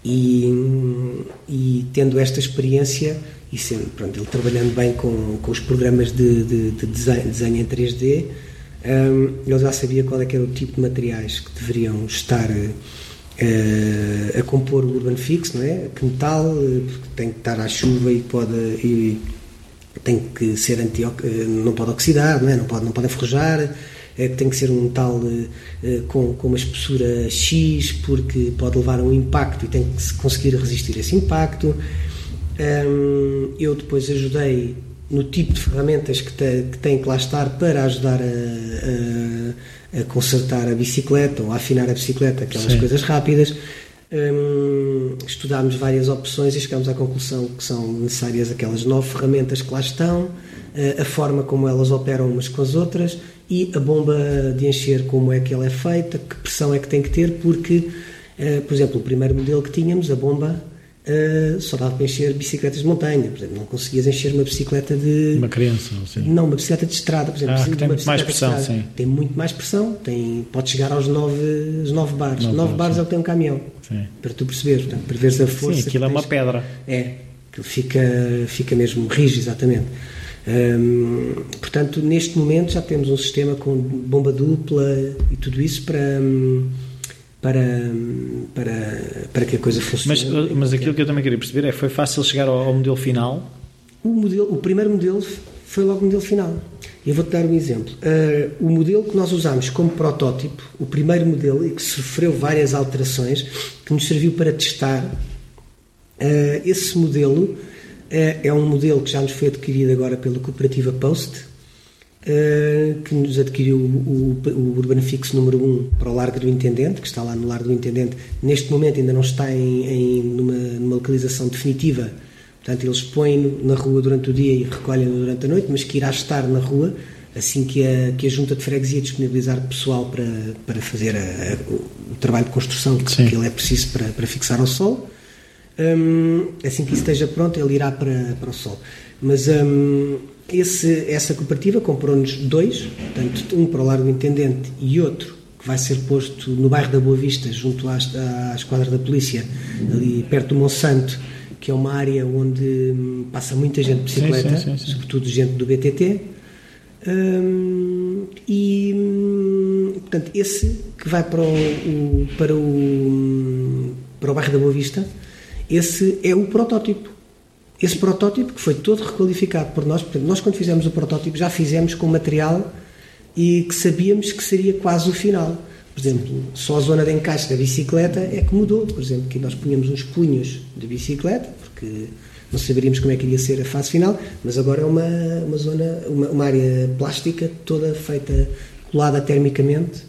[0.06, 3.18] E, e, tendo esta experiência
[3.52, 3.58] e
[3.98, 8.26] pronto, ele trabalhando bem com, com os programas de, de, de desenho, desenho em 3D,
[8.86, 12.50] um, ele já sabia qual é que era o tipo de materiais que deveriam estar
[12.50, 15.90] uh, a compor o Urban Fix, não é?
[15.96, 19.22] Que metal, eh, porque tem que estar à chuva e pode e
[20.04, 21.08] tem que ser anti eh,
[21.48, 22.56] não pode oxidar, não é?
[22.56, 23.76] Não pode não pode enferrujar,
[24.18, 25.22] é, tem que ser um metal
[26.08, 30.56] com, com uma espessura X porque pode levar a um impacto e tem que conseguir
[30.56, 31.76] resistir a esse impacto.
[32.60, 34.76] Um, eu depois ajudei
[35.10, 40.02] no tipo de ferramentas que, te, que tem que lá estar para ajudar a, a,
[40.02, 42.80] a, consertar a bicicleta ou a afinar a bicicleta, aquelas Sim.
[42.80, 43.56] coisas rápidas.
[44.10, 49.74] Hum, estudámos várias opções e chegámos à conclusão que são necessárias aquelas nove ferramentas que
[49.74, 50.30] lá estão,
[50.98, 53.18] a forma como elas operam umas com as outras
[53.50, 56.88] e a bomba de encher, como é que ela é feita, que pressão é que
[56.88, 57.90] tem que ter, porque,
[58.38, 60.62] eh, por exemplo, o primeiro modelo que tínhamos, a bomba
[61.08, 63.30] Uh, só dava para encher bicicletas de montanha.
[63.30, 65.36] Por exemplo, não conseguias encher uma bicicleta de.
[65.38, 66.22] Uma criança, sim.
[66.22, 67.56] Não, uma bicicleta de estrada, por exemplo.
[67.56, 68.84] Ah, tem muito mais pressão, sim.
[68.94, 71.36] Tem muito mais pressão, tem, pode chegar aos 9,
[71.84, 72.44] os 9 bares.
[72.44, 73.62] 9, 9 bares é o que tem um caminhão.
[73.88, 74.06] Sim.
[74.22, 75.82] Para tu perceberes, portanto, para veres a força.
[75.82, 76.64] Sim, aquilo é uma pedra.
[76.86, 77.14] É,
[77.52, 78.02] aquilo fica,
[78.48, 79.86] fica mesmo rígido, exatamente.
[80.46, 84.84] Hum, portanto, neste momento já temos um sistema com bomba dupla
[85.32, 86.20] e tudo isso para.
[86.22, 86.68] Hum,
[87.48, 87.94] para,
[88.54, 90.30] para, para que a coisa funcione.
[90.30, 92.98] Mas, mas aquilo que eu também queria perceber é foi fácil chegar ao, ao modelo
[92.98, 93.50] final?
[94.04, 95.26] O, modelo, o primeiro modelo
[95.66, 96.58] foi logo o modelo final.
[97.06, 97.94] Eu vou-te dar um exemplo.
[97.94, 102.74] Uh, o modelo que nós usámos como protótipo, o primeiro modelo, e que sofreu várias
[102.74, 103.44] alterações,
[103.86, 107.58] que nos serviu para testar, uh, esse modelo uh,
[108.12, 111.46] é um modelo que já nos foi adquirido agora pela cooperativa Post,
[112.30, 117.08] eh, que nos adquiriu o, o Urbanifix número 1 para o Largo do Intendente, que
[117.08, 118.18] está lá no Largo do Intendente.
[118.44, 122.12] Neste momento ainda não está em, em numa, numa, localização definitiva,
[122.58, 125.98] portanto eles põem na rua durante o dia e recolhem durante a noite, mas que
[125.98, 126.94] irá estar na rua
[127.34, 130.26] assim que a, que a Junta de Freguesia disponibilizar pessoal para,
[130.66, 134.28] para fazer a, a, o trabalho de construção que, que ele é preciso para, para
[134.28, 135.10] fixar ao sol.
[135.80, 138.82] Um, assim que isso esteja pronto, ele irá para, para o sol.
[139.22, 140.18] Mas um,
[140.52, 145.78] esse, essa cooperativa comprou-nos dois, portanto, um para o Largo Intendente e outro que vai
[145.78, 147.96] ser posto no bairro da Boa Vista, junto à,
[148.52, 149.44] à esquadra da polícia,
[149.92, 151.20] ali perto do Monsanto,
[151.60, 155.28] que é uma área onde hum, passa muita gente de bicicleta, sim, sim, sim, sobretudo
[155.28, 156.22] gente do BTT.
[157.08, 164.60] Hum, e, hum, portanto, esse que vai para o, para o, para o bairro da
[164.60, 165.08] Boa Vista,
[165.70, 167.17] esse é o protótipo
[167.82, 171.50] esse protótipo que foi todo requalificado por nós, portanto, nós quando fizemos o protótipo já
[171.50, 172.74] fizemos com material
[173.36, 175.56] e que sabíamos que seria quase o final.
[175.94, 178.86] Por exemplo, só a zona de encaixe da bicicleta é que mudou.
[178.86, 182.06] Por exemplo, que nós punhamos uns punhos de bicicleta, porque
[182.52, 185.08] não saberíamos como é que iria ser a fase final, mas agora é uma,
[185.46, 188.48] uma zona, uma, uma área plástica toda feita
[188.92, 190.04] colada termicamente.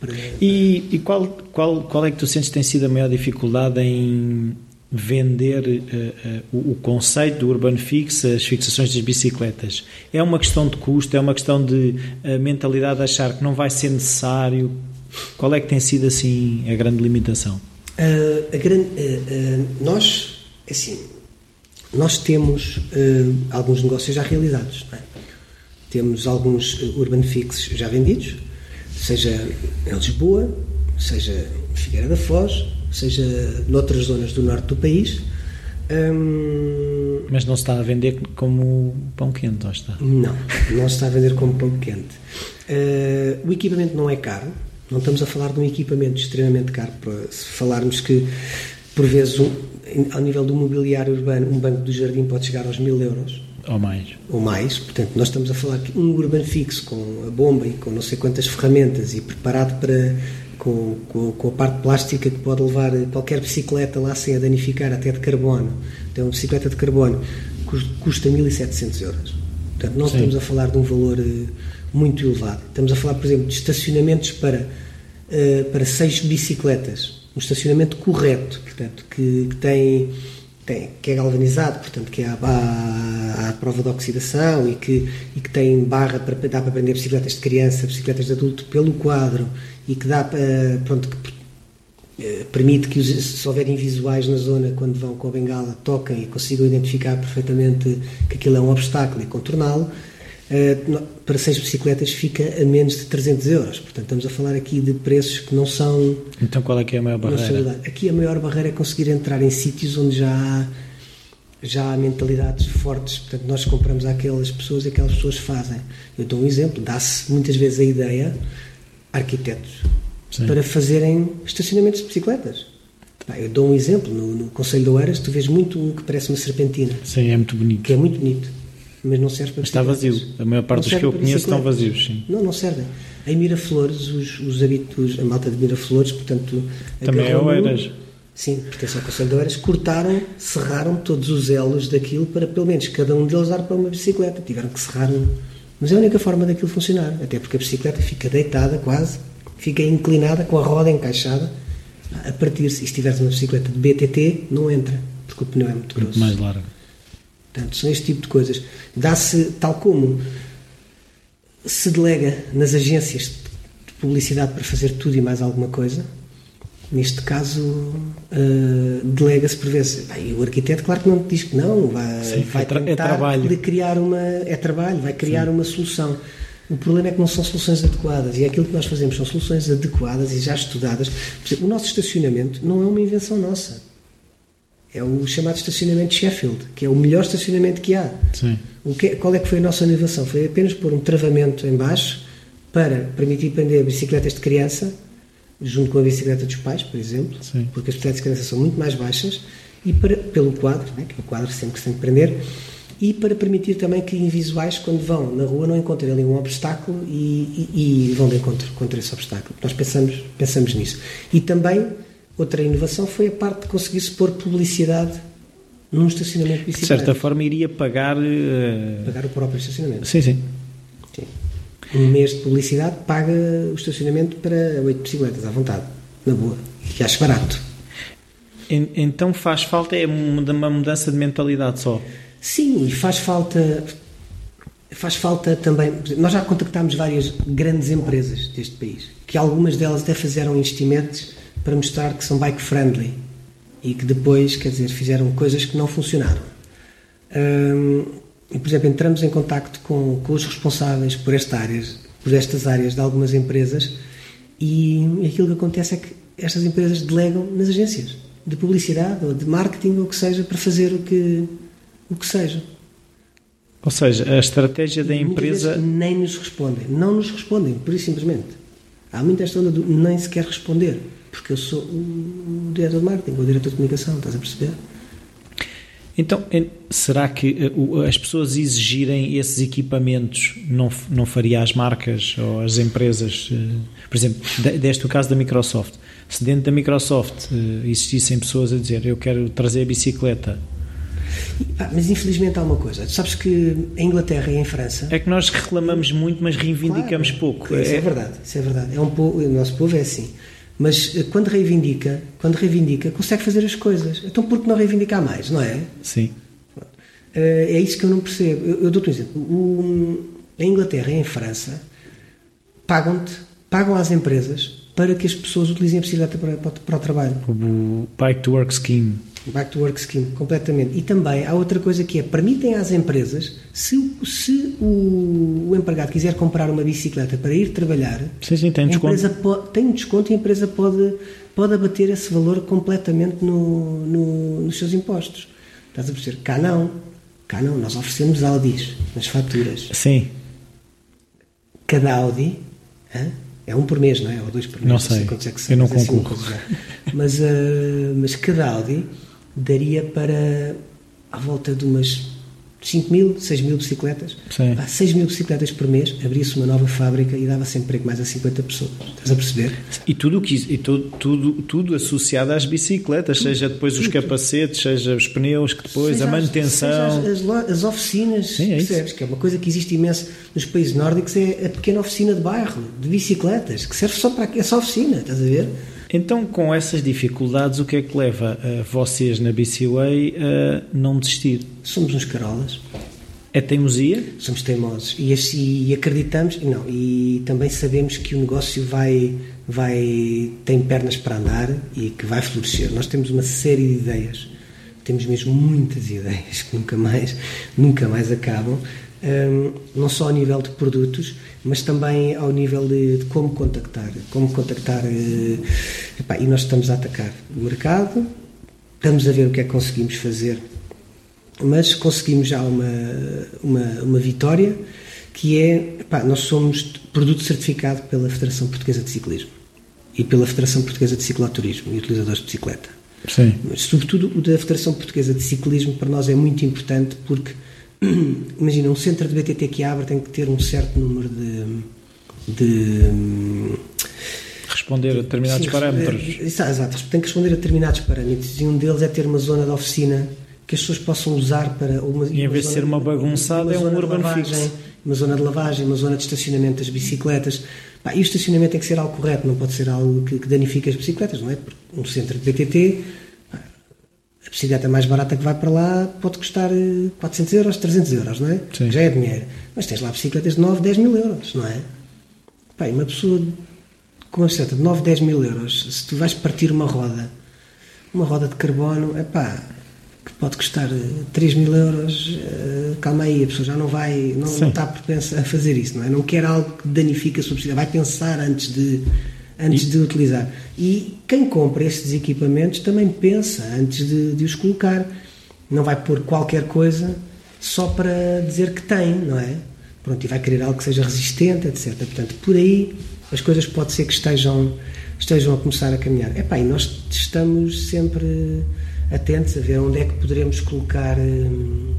[0.00, 0.12] Para...
[0.40, 3.80] E, e qual, qual, qual é que tu sentes que tem sido a maior dificuldade
[3.80, 4.56] em
[4.90, 9.84] vender uh, uh, o, conceito do Urban Fix, as fixações das bicicletas?
[10.12, 11.16] É uma questão de custo?
[11.16, 14.70] É uma questão de uh, mentalidade de achar que não vai ser necessário?
[15.36, 17.60] Qual é que tem sido assim a grande limitação?
[18.52, 18.86] a grande,
[19.80, 21.00] nós, assim,
[21.92, 22.78] nós temos
[23.50, 24.86] alguns negócios já realizados.
[24.92, 24.98] É?
[25.90, 28.36] Temos alguns Urban Fix já vendidos,
[28.96, 29.48] seja
[29.84, 30.48] em Lisboa,
[30.96, 32.66] seja em Figueira da Foz,
[32.98, 35.20] seja noutras zonas do norte do país.
[35.90, 39.96] Hum, Mas não se está a vender como pão quente, ou está?
[40.00, 40.36] Não,
[40.70, 42.16] não se está a vender como pão quente.
[42.68, 44.48] Uh, o equipamento não é caro,
[44.90, 48.26] não estamos a falar de um equipamento extremamente caro, para se falarmos que,
[48.94, 49.50] por vezes, um,
[50.12, 53.42] ao nível do mobiliário urbano, um banco do jardim pode chegar aos mil euros.
[53.66, 54.08] Ou mais.
[54.30, 57.72] Ou mais, portanto, nós estamos a falar que um urban fixo com a bomba e
[57.72, 60.14] com não sei quantas ferramentas e preparado para
[60.58, 64.92] com, com, com, a parte plástica que pode levar qualquer bicicleta lá sem a danificar,
[64.92, 65.72] até de carbono.
[66.12, 67.20] Então, uma bicicleta de carbono
[68.00, 69.34] custa 1.700 euros.
[69.76, 70.16] Portanto, não Sim.
[70.16, 71.46] estamos a falar de um valor eh,
[71.92, 72.60] muito elevado.
[72.68, 74.66] Estamos a falar, por exemplo, de estacionamentos para,
[75.30, 77.28] uh, para seis bicicletas.
[77.36, 80.10] Um estacionamento correto, portanto, que, que tem
[80.68, 85.48] tem, que é galvanizado, portanto, que é à, prova de oxidação e que, e que
[85.48, 89.48] tem barra para, dá para prender bicicletas de criança, bicicletas de adulto pelo quadro
[89.88, 91.32] e que dá para, pronto, que
[92.20, 96.26] eh, permite que, se houverem visuais na zona, quando vão com a bengala, toquem e
[96.26, 97.98] consigam identificar perfeitamente
[98.28, 99.88] que aquilo é um obstáculo e contorná-lo.
[100.50, 100.76] Eh,
[101.24, 103.78] para seis bicicletas fica a menos de 300 euros.
[103.80, 106.16] Portanto, estamos a falar aqui de preços que não são.
[106.42, 107.80] Então, qual é que é a maior barreira?
[107.86, 110.66] Aqui a maior barreira é conseguir entrar em sítios onde já há,
[111.62, 113.18] já há mentalidades fortes.
[113.18, 115.80] Portanto, nós compramos àquelas pessoas e aquelas pessoas fazem.
[116.18, 118.34] Eu dou um exemplo: dá-se muitas vezes a ideia
[119.12, 119.82] arquitetos
[120.30, 120.46] Sim.
[120.46, 122.66] para fazerem estacionamentos de bicicletas.
[123.36, 126.30] Eu dou um exemplo: no, no Conselho de Oeiras, tu vês muito o que parece
[126.30, 126.94] uma serpentina.
[127.04, 127.82] Sim, é muito bonito.
[127.82, 128.48] Que é muito bonito
[129.02, 130.14] mas não serve para Está vazio.
[130.38, 132.24] A maior parte dos que eu conheço estão vazios, sim.
[132.28, 132.84] Não, não servem.
[133.26, 136.62] Em Miraflores, os, os hábitos, a malta de Miraflores, portanto...
[137.00, 137.90] Também é Oeiras.
[138.34, 142.88] Sim, pertence ao Conselho de Oeiras, cortaram, serraram todos os elos daquilo para pelo menos
[142.88, 144.40] cada um deles dar para uma bicicleta.
[144.40, 145.26] Tiveram que serrar um.
[145.80, 149.18] Mas é a única forma daquilo funcionar, até porque a bicicleta fica deitada quase,
[149.58, 151.52] fica inclinada com a roda encaixada
[152.24, 152.84] a partir-se.
[152.84, 156.18] E se tiveres uma bicicleta de BTT, não entra, porque o pneu é muito grosso.
[156.18, 156.66] Muito mais largo.
[157.52, 158.62] Portanto, são este tipo de coisas.
[158.94, 160.20] Dá-se, tal como
[161.64, 163.32] se delega nas agências
[163.86, 166.04] de publicidade para fazer tudo e mais alguma coisa,
[166.90, 170.06] neste caso uh, delega-se por vezes.
[170.06, 172.90] Bem, o arquiteto, claro que não te diz que não, vai, Sim, vai é, tentar
[172.90, 173.48] é trabalho.
[173.48, 174.20] de criar uma.
[174.20, 175.50] É trabalho, vai criar Sim.
[175.50, 176.16] uma solução.
[176.70, 179.24] O problema é que não são soluções adequadas e é aquilo que nós fazemos são
[179.24, 181.10] soluções adequadas e já estudadas.
[181.46, 183.88] Exemplo, o nosso estacionamento não é uma invenção nossa
[184.94, 188.10] é o chamado estacionamento Sheffield, que é o melhor estacionamento que há.
[188.32, 188.58] Sim.
[188.84, 190.24] O que, qual é que foi a nossa inovação?
[190.24, 192.22] Foi apenas pôr um travamento em baixo
[192.72, 194.92] para permitir prender bicicletas de criança
[195.60, 197.68] junto com a bicicleta dos pais, por exemplo, Sim.
[197.72, 199.40] porque as bicicletas de criança são muito mais baixas
[199.84, 202.36] e para, pelo quadro, né, que é o quadro sempre que se tem que prender,
[203.00, 207.04] e para permitir também que invisuais, quando vão na rua, não encontrem ali um obstáculo
[207.06, 209.54] e, e, e vão de encontro contra esse obstáculo.
[209.62, 210.98] Nós pensamos, pensamos nisso.
[211.32, 211.86] E também
[212.38, 215.20] Outra inovação foi a parte de conseguir-se pôr publicidade
[215.90, 216.98] num estacionamento de bicicletas.
[216.98, 218.16] De certa forma iria pagar...
[218.16, 219.04] Uh...
[219.04, 220.06] Pagar o próprio estacionamento.
[220.06, 220.38] Sim, sim.
[221.94, 225.82] Um mês de publicidade paga o estacionamento para oito bicicletas, à vontade,
[226.26, 226.56] na boa.
[226.98, 227.60] E acho barato.
[228.70, 232.00] Então faz falta é uma mudança de mentalidade só?
[232.40, 233.84] Sim, e faz falta
[234.90, 235.92] faz falta também.
[236.16, 241.76] Nós já contactámos várias grandes empresas deste país, que algumas delas até fizeram investimentos para
[241.76, 243.14] mostrar que são bike friendly
[243.82, 246.40] e que depois, quer dizer, fizeram coisas que não funcionaram.
[247.34, 248.06] Um,
[248.50, 252.66] e, por exemplo, entramos em contacto com, com os responsáveis por, esta áreas, por estas
[252.66, 253.94] áreas de algumas empresas
[254.60, 259.44] e aquilo que acontece é que estas empresas delegam nas agências de publicidade ou de
[259.44, 261.48] marketing ou o que seja para fazer o que,
[262.10, 262.62] o que seja.
[263.82, 265.76] Ou seja, a estratégia da empresa.
[265.76, 266.86] Nem nos respondem.
[266.88, 268.46] Não nos respondem, por isso simplesmente.
[269.12, 270.98] Há muita esta onda do nem sequer responder
[271.30, 274.72] porque eu sou o diretor de marketing, o diretor de comunicação, estás a perceber?
[276.18, 276.42] Então,
[276.90, 277.56] será que
[278.02, 283.48] eh, as pessoas exigirem esses equipamentos não, não faria as marcas ou as empresas?
[283.52, 283.76] Eh,
[284.10, 284.40] por exemplo,
[284.80, 285.94] deste o caso da Microsoft.
[286.28, 290.58] Se dentro da Microsoft eh, existissem pessoas a dizer eu quero trazer a bicicleta
[291.78, 293.04] Ah, mas infelizmente há uma coisa.
[293.06, 295.06] Tu sabes que em Inglaterra e em França.
[295.12, 297.74] É que nós reclamamos muito, mas reivindicamos Claro, pouco.
[297.76, 298.96] Isso é, É- verdade, isso é verdade.
[298.96, 300.30] É um povo, o nosso povo é assim.
[300.78, 304.22] Mas eh, quando reivindica, quando reivindica, consegue fazer as coisas.
[304.24, 305.80] Então por que não reivindicar mais, não é?
[306.02, 306.30] Sim.
[307.34, 308.64] Eh, É isso que eu não percebo.
[308.64, 309.40] Eu, eu dou-te um exemplo.
[309.42, 311.80] O, em Inglaterra e em França
[312.86, 313.32] pagam-te,
[313.68, 317.00] pagam às empresas para que as pessoas utilizem a bicicleta para, para, o- para o
[317.00, 317.36] trabalho.
[317.48, 319.14] O Bike to Work Scheme.
[319.46, 320.98] Back to work scheme, completamente.
[320.98, 325.76] E também há outra coisa que é, permitem às empresas, se, o- se o, o
[325.76, 329.86] empregado quiser comprar uma bicicleta para ir trabalhar, Sim, sim, tem a empresa pode, tem
[329.86, 331.14] um desconto e a empresa pode,
[331.54, 335.48] pode abater esse valor completamente no, no- nos seus impostos.
[335.90, 336.38] Estás a perceber?
[336.42, 336.90] Cá não.
[337.46, 337.78] Cá não.
[337.78, 339.88] Nós oferecemos Audis nas faturas.
[339.94, 340.28] Sim.
[341.86, 342.58] Cada Audi
[343.14, 343.28] hã?
[343.66, 344.40] é um por mês, não é?
[344.42, 344.88] Ou dois por mês.
[344.92, 345.24] Não sei.
[345.24, 346.60] quantos é que Eu não é assim coisa já.
[347.14, 347.44] Mas, ah,
[348.16, 349.04] mas cada Audi
[349.58, 350.76] daria para
[351.30, 352.36] à volta de umas
[352.80, 354.36] 5 mil, 6 mil bicicletas.
[354.50, 354.74] Sim.
[354.76, 358.20] Pá, 6 mil bicicletas por mês, abria-se uma nova fábrica e dava sempre emprego mais
[358.20, 358.90] a 50 pessoas.
[359.16, 359.72] Estás a perceber?
[360.06, 365.16] E tudo que e tudo, tudo, tudo associado às bicicletas, seja depois os capacetes, seja
[365.16, 367.22] os pneus, que depois Seja a as- manutenção.
[367.22, 368.86] seja as, as as oficinas, Sim, é isso.
[368.86, 369.12] percebes?
[369.12, 372.40] Que é uma coisa que existe imenso nos países nórdicos, é a pequena oficina de
[372.40, 375.68] bairro, de bicicletas, que serve só para essa oficina, estás a ver?
[376.10, 381.18] Então, com essas dificuldades, o que é que leva a vocês na BCWay a não
[381.18, 381.60] desistir?
[381.82, 382.80] Somos uns carolas.
[383.52, 384.22] É teimosia?
[384.38, 389.34] somos teimosos e, e acreditamos não e também sabemos que o negócio vai
[389.66, 394.48] vai tem pernas para andar e que vai florescer nós temos uma série de ideias
[395.02, 397.34] temos mesmo muitas ideias que nunca mais
[397.76, 398.78] nunca mais acabam
[399.22, 404.10] hum, não só ao nível de produtos mas também ao nível de, de como contactar
[404.30, 405.58] como contactar eh,
[406.20, 408.26] epá, e nós estamos a atacar o mercado
[408.96, 410.58] estamos a ver o que é que conseguimos fazer
[411.62, 412.84] mas conseguimos já uma,
[413.62, 414.76] uma, uma vitória
[415.38, 415.78] que é,
[416.10, 419.50] pá, nós somos produto certificado pela Federação Portuguesa de Ciclismo
[420.16, 422.88] e pela Federação Portuguesa de Cicloturismo e utilizadores de bicicleta.
[423.28, 423.54] Sim.
[423.62, 427.52] Mas, sobretudo, o da Federação Portuguesa de Ciclismo para nós é muito importante porque,
[428.58, 431.82] imagina, um centro de BTT que abre tem que ter um certo número de...
[432.48, 433.78] de
[434.68, 436.40] Responder a determinados Sim, parâmetros.
[436.40, 439.64] Exato, exato, tem que responder a determinados parâmetros e um deles é ter uma zona
[439.64, 440.28] de oficina
[440.68, 443.78] que as pessoas possam usar para uma, E em vez de ser uma bagunçada, é
[443.78, 444.70] um urban lavagem, fix.
[445.04, 447.62] Uma zona de lavagem, uma zona de estacionamento das bicicletas.
[448.02, 450.46] Pá, e o estacionamento tem que ser algo correto, não pode ser algo que, que
[450.46, 451.56] danifique as bicicletas, não é?
[451.56, 453.04] Porque um centro de BTT,
[454.48, 458.40] a bicicleta mais barata que vai para lá pode custar eh, 400 euros, 300 euros,
[458.40, 458.60] não é?
[458.72, 458.90] Sim.
[458.90, 459.44] Já é dinheiro.
[459.76, 461.80] Mas tens lá bicicletas de 9, 10 mil euros, não é?
[462.80, 463.42] E uma pessoa
[464.30, 467.30] com uma bicicleta de 9, 10 mil euros, se tu vais partir uma roda,
[468.14, 469.62] uma roda de carbono, é pá,
[470.24, 474.34] que pode custar eh, 3 mil euros, eh, calma aí, a pessoa já não vai,
[474.34, 476.08] não, não está propensa a fazer isso, não é?
[476.08, 479.02] Não quer algo que danifique a sua bicicleta, vai pensar antes de,
[479.58, 480.48] antes de utilizar.
[480.78, 485.06] E quem compra estes equipamentos também pensa antes de, de os colocar.
[485.70, 487.14] Não vai pôr qualquer coisa
[487.60, 489.56] só para dizer que tem, não é?
[490.02, 491.94] Pronto, e vai querer algo que seja resistente, etc.
[491.94, 492.94] Portanto, por aí
[493.30, 494.74] as coisas pode ser que estejam,
[495.18, 496.34] estejam a começar a caminhar.
[496.36, 498.64] Epá, e nós estamos sempre
[499.10, 501.94] atentos a ver onde é que poderemos colocar hum,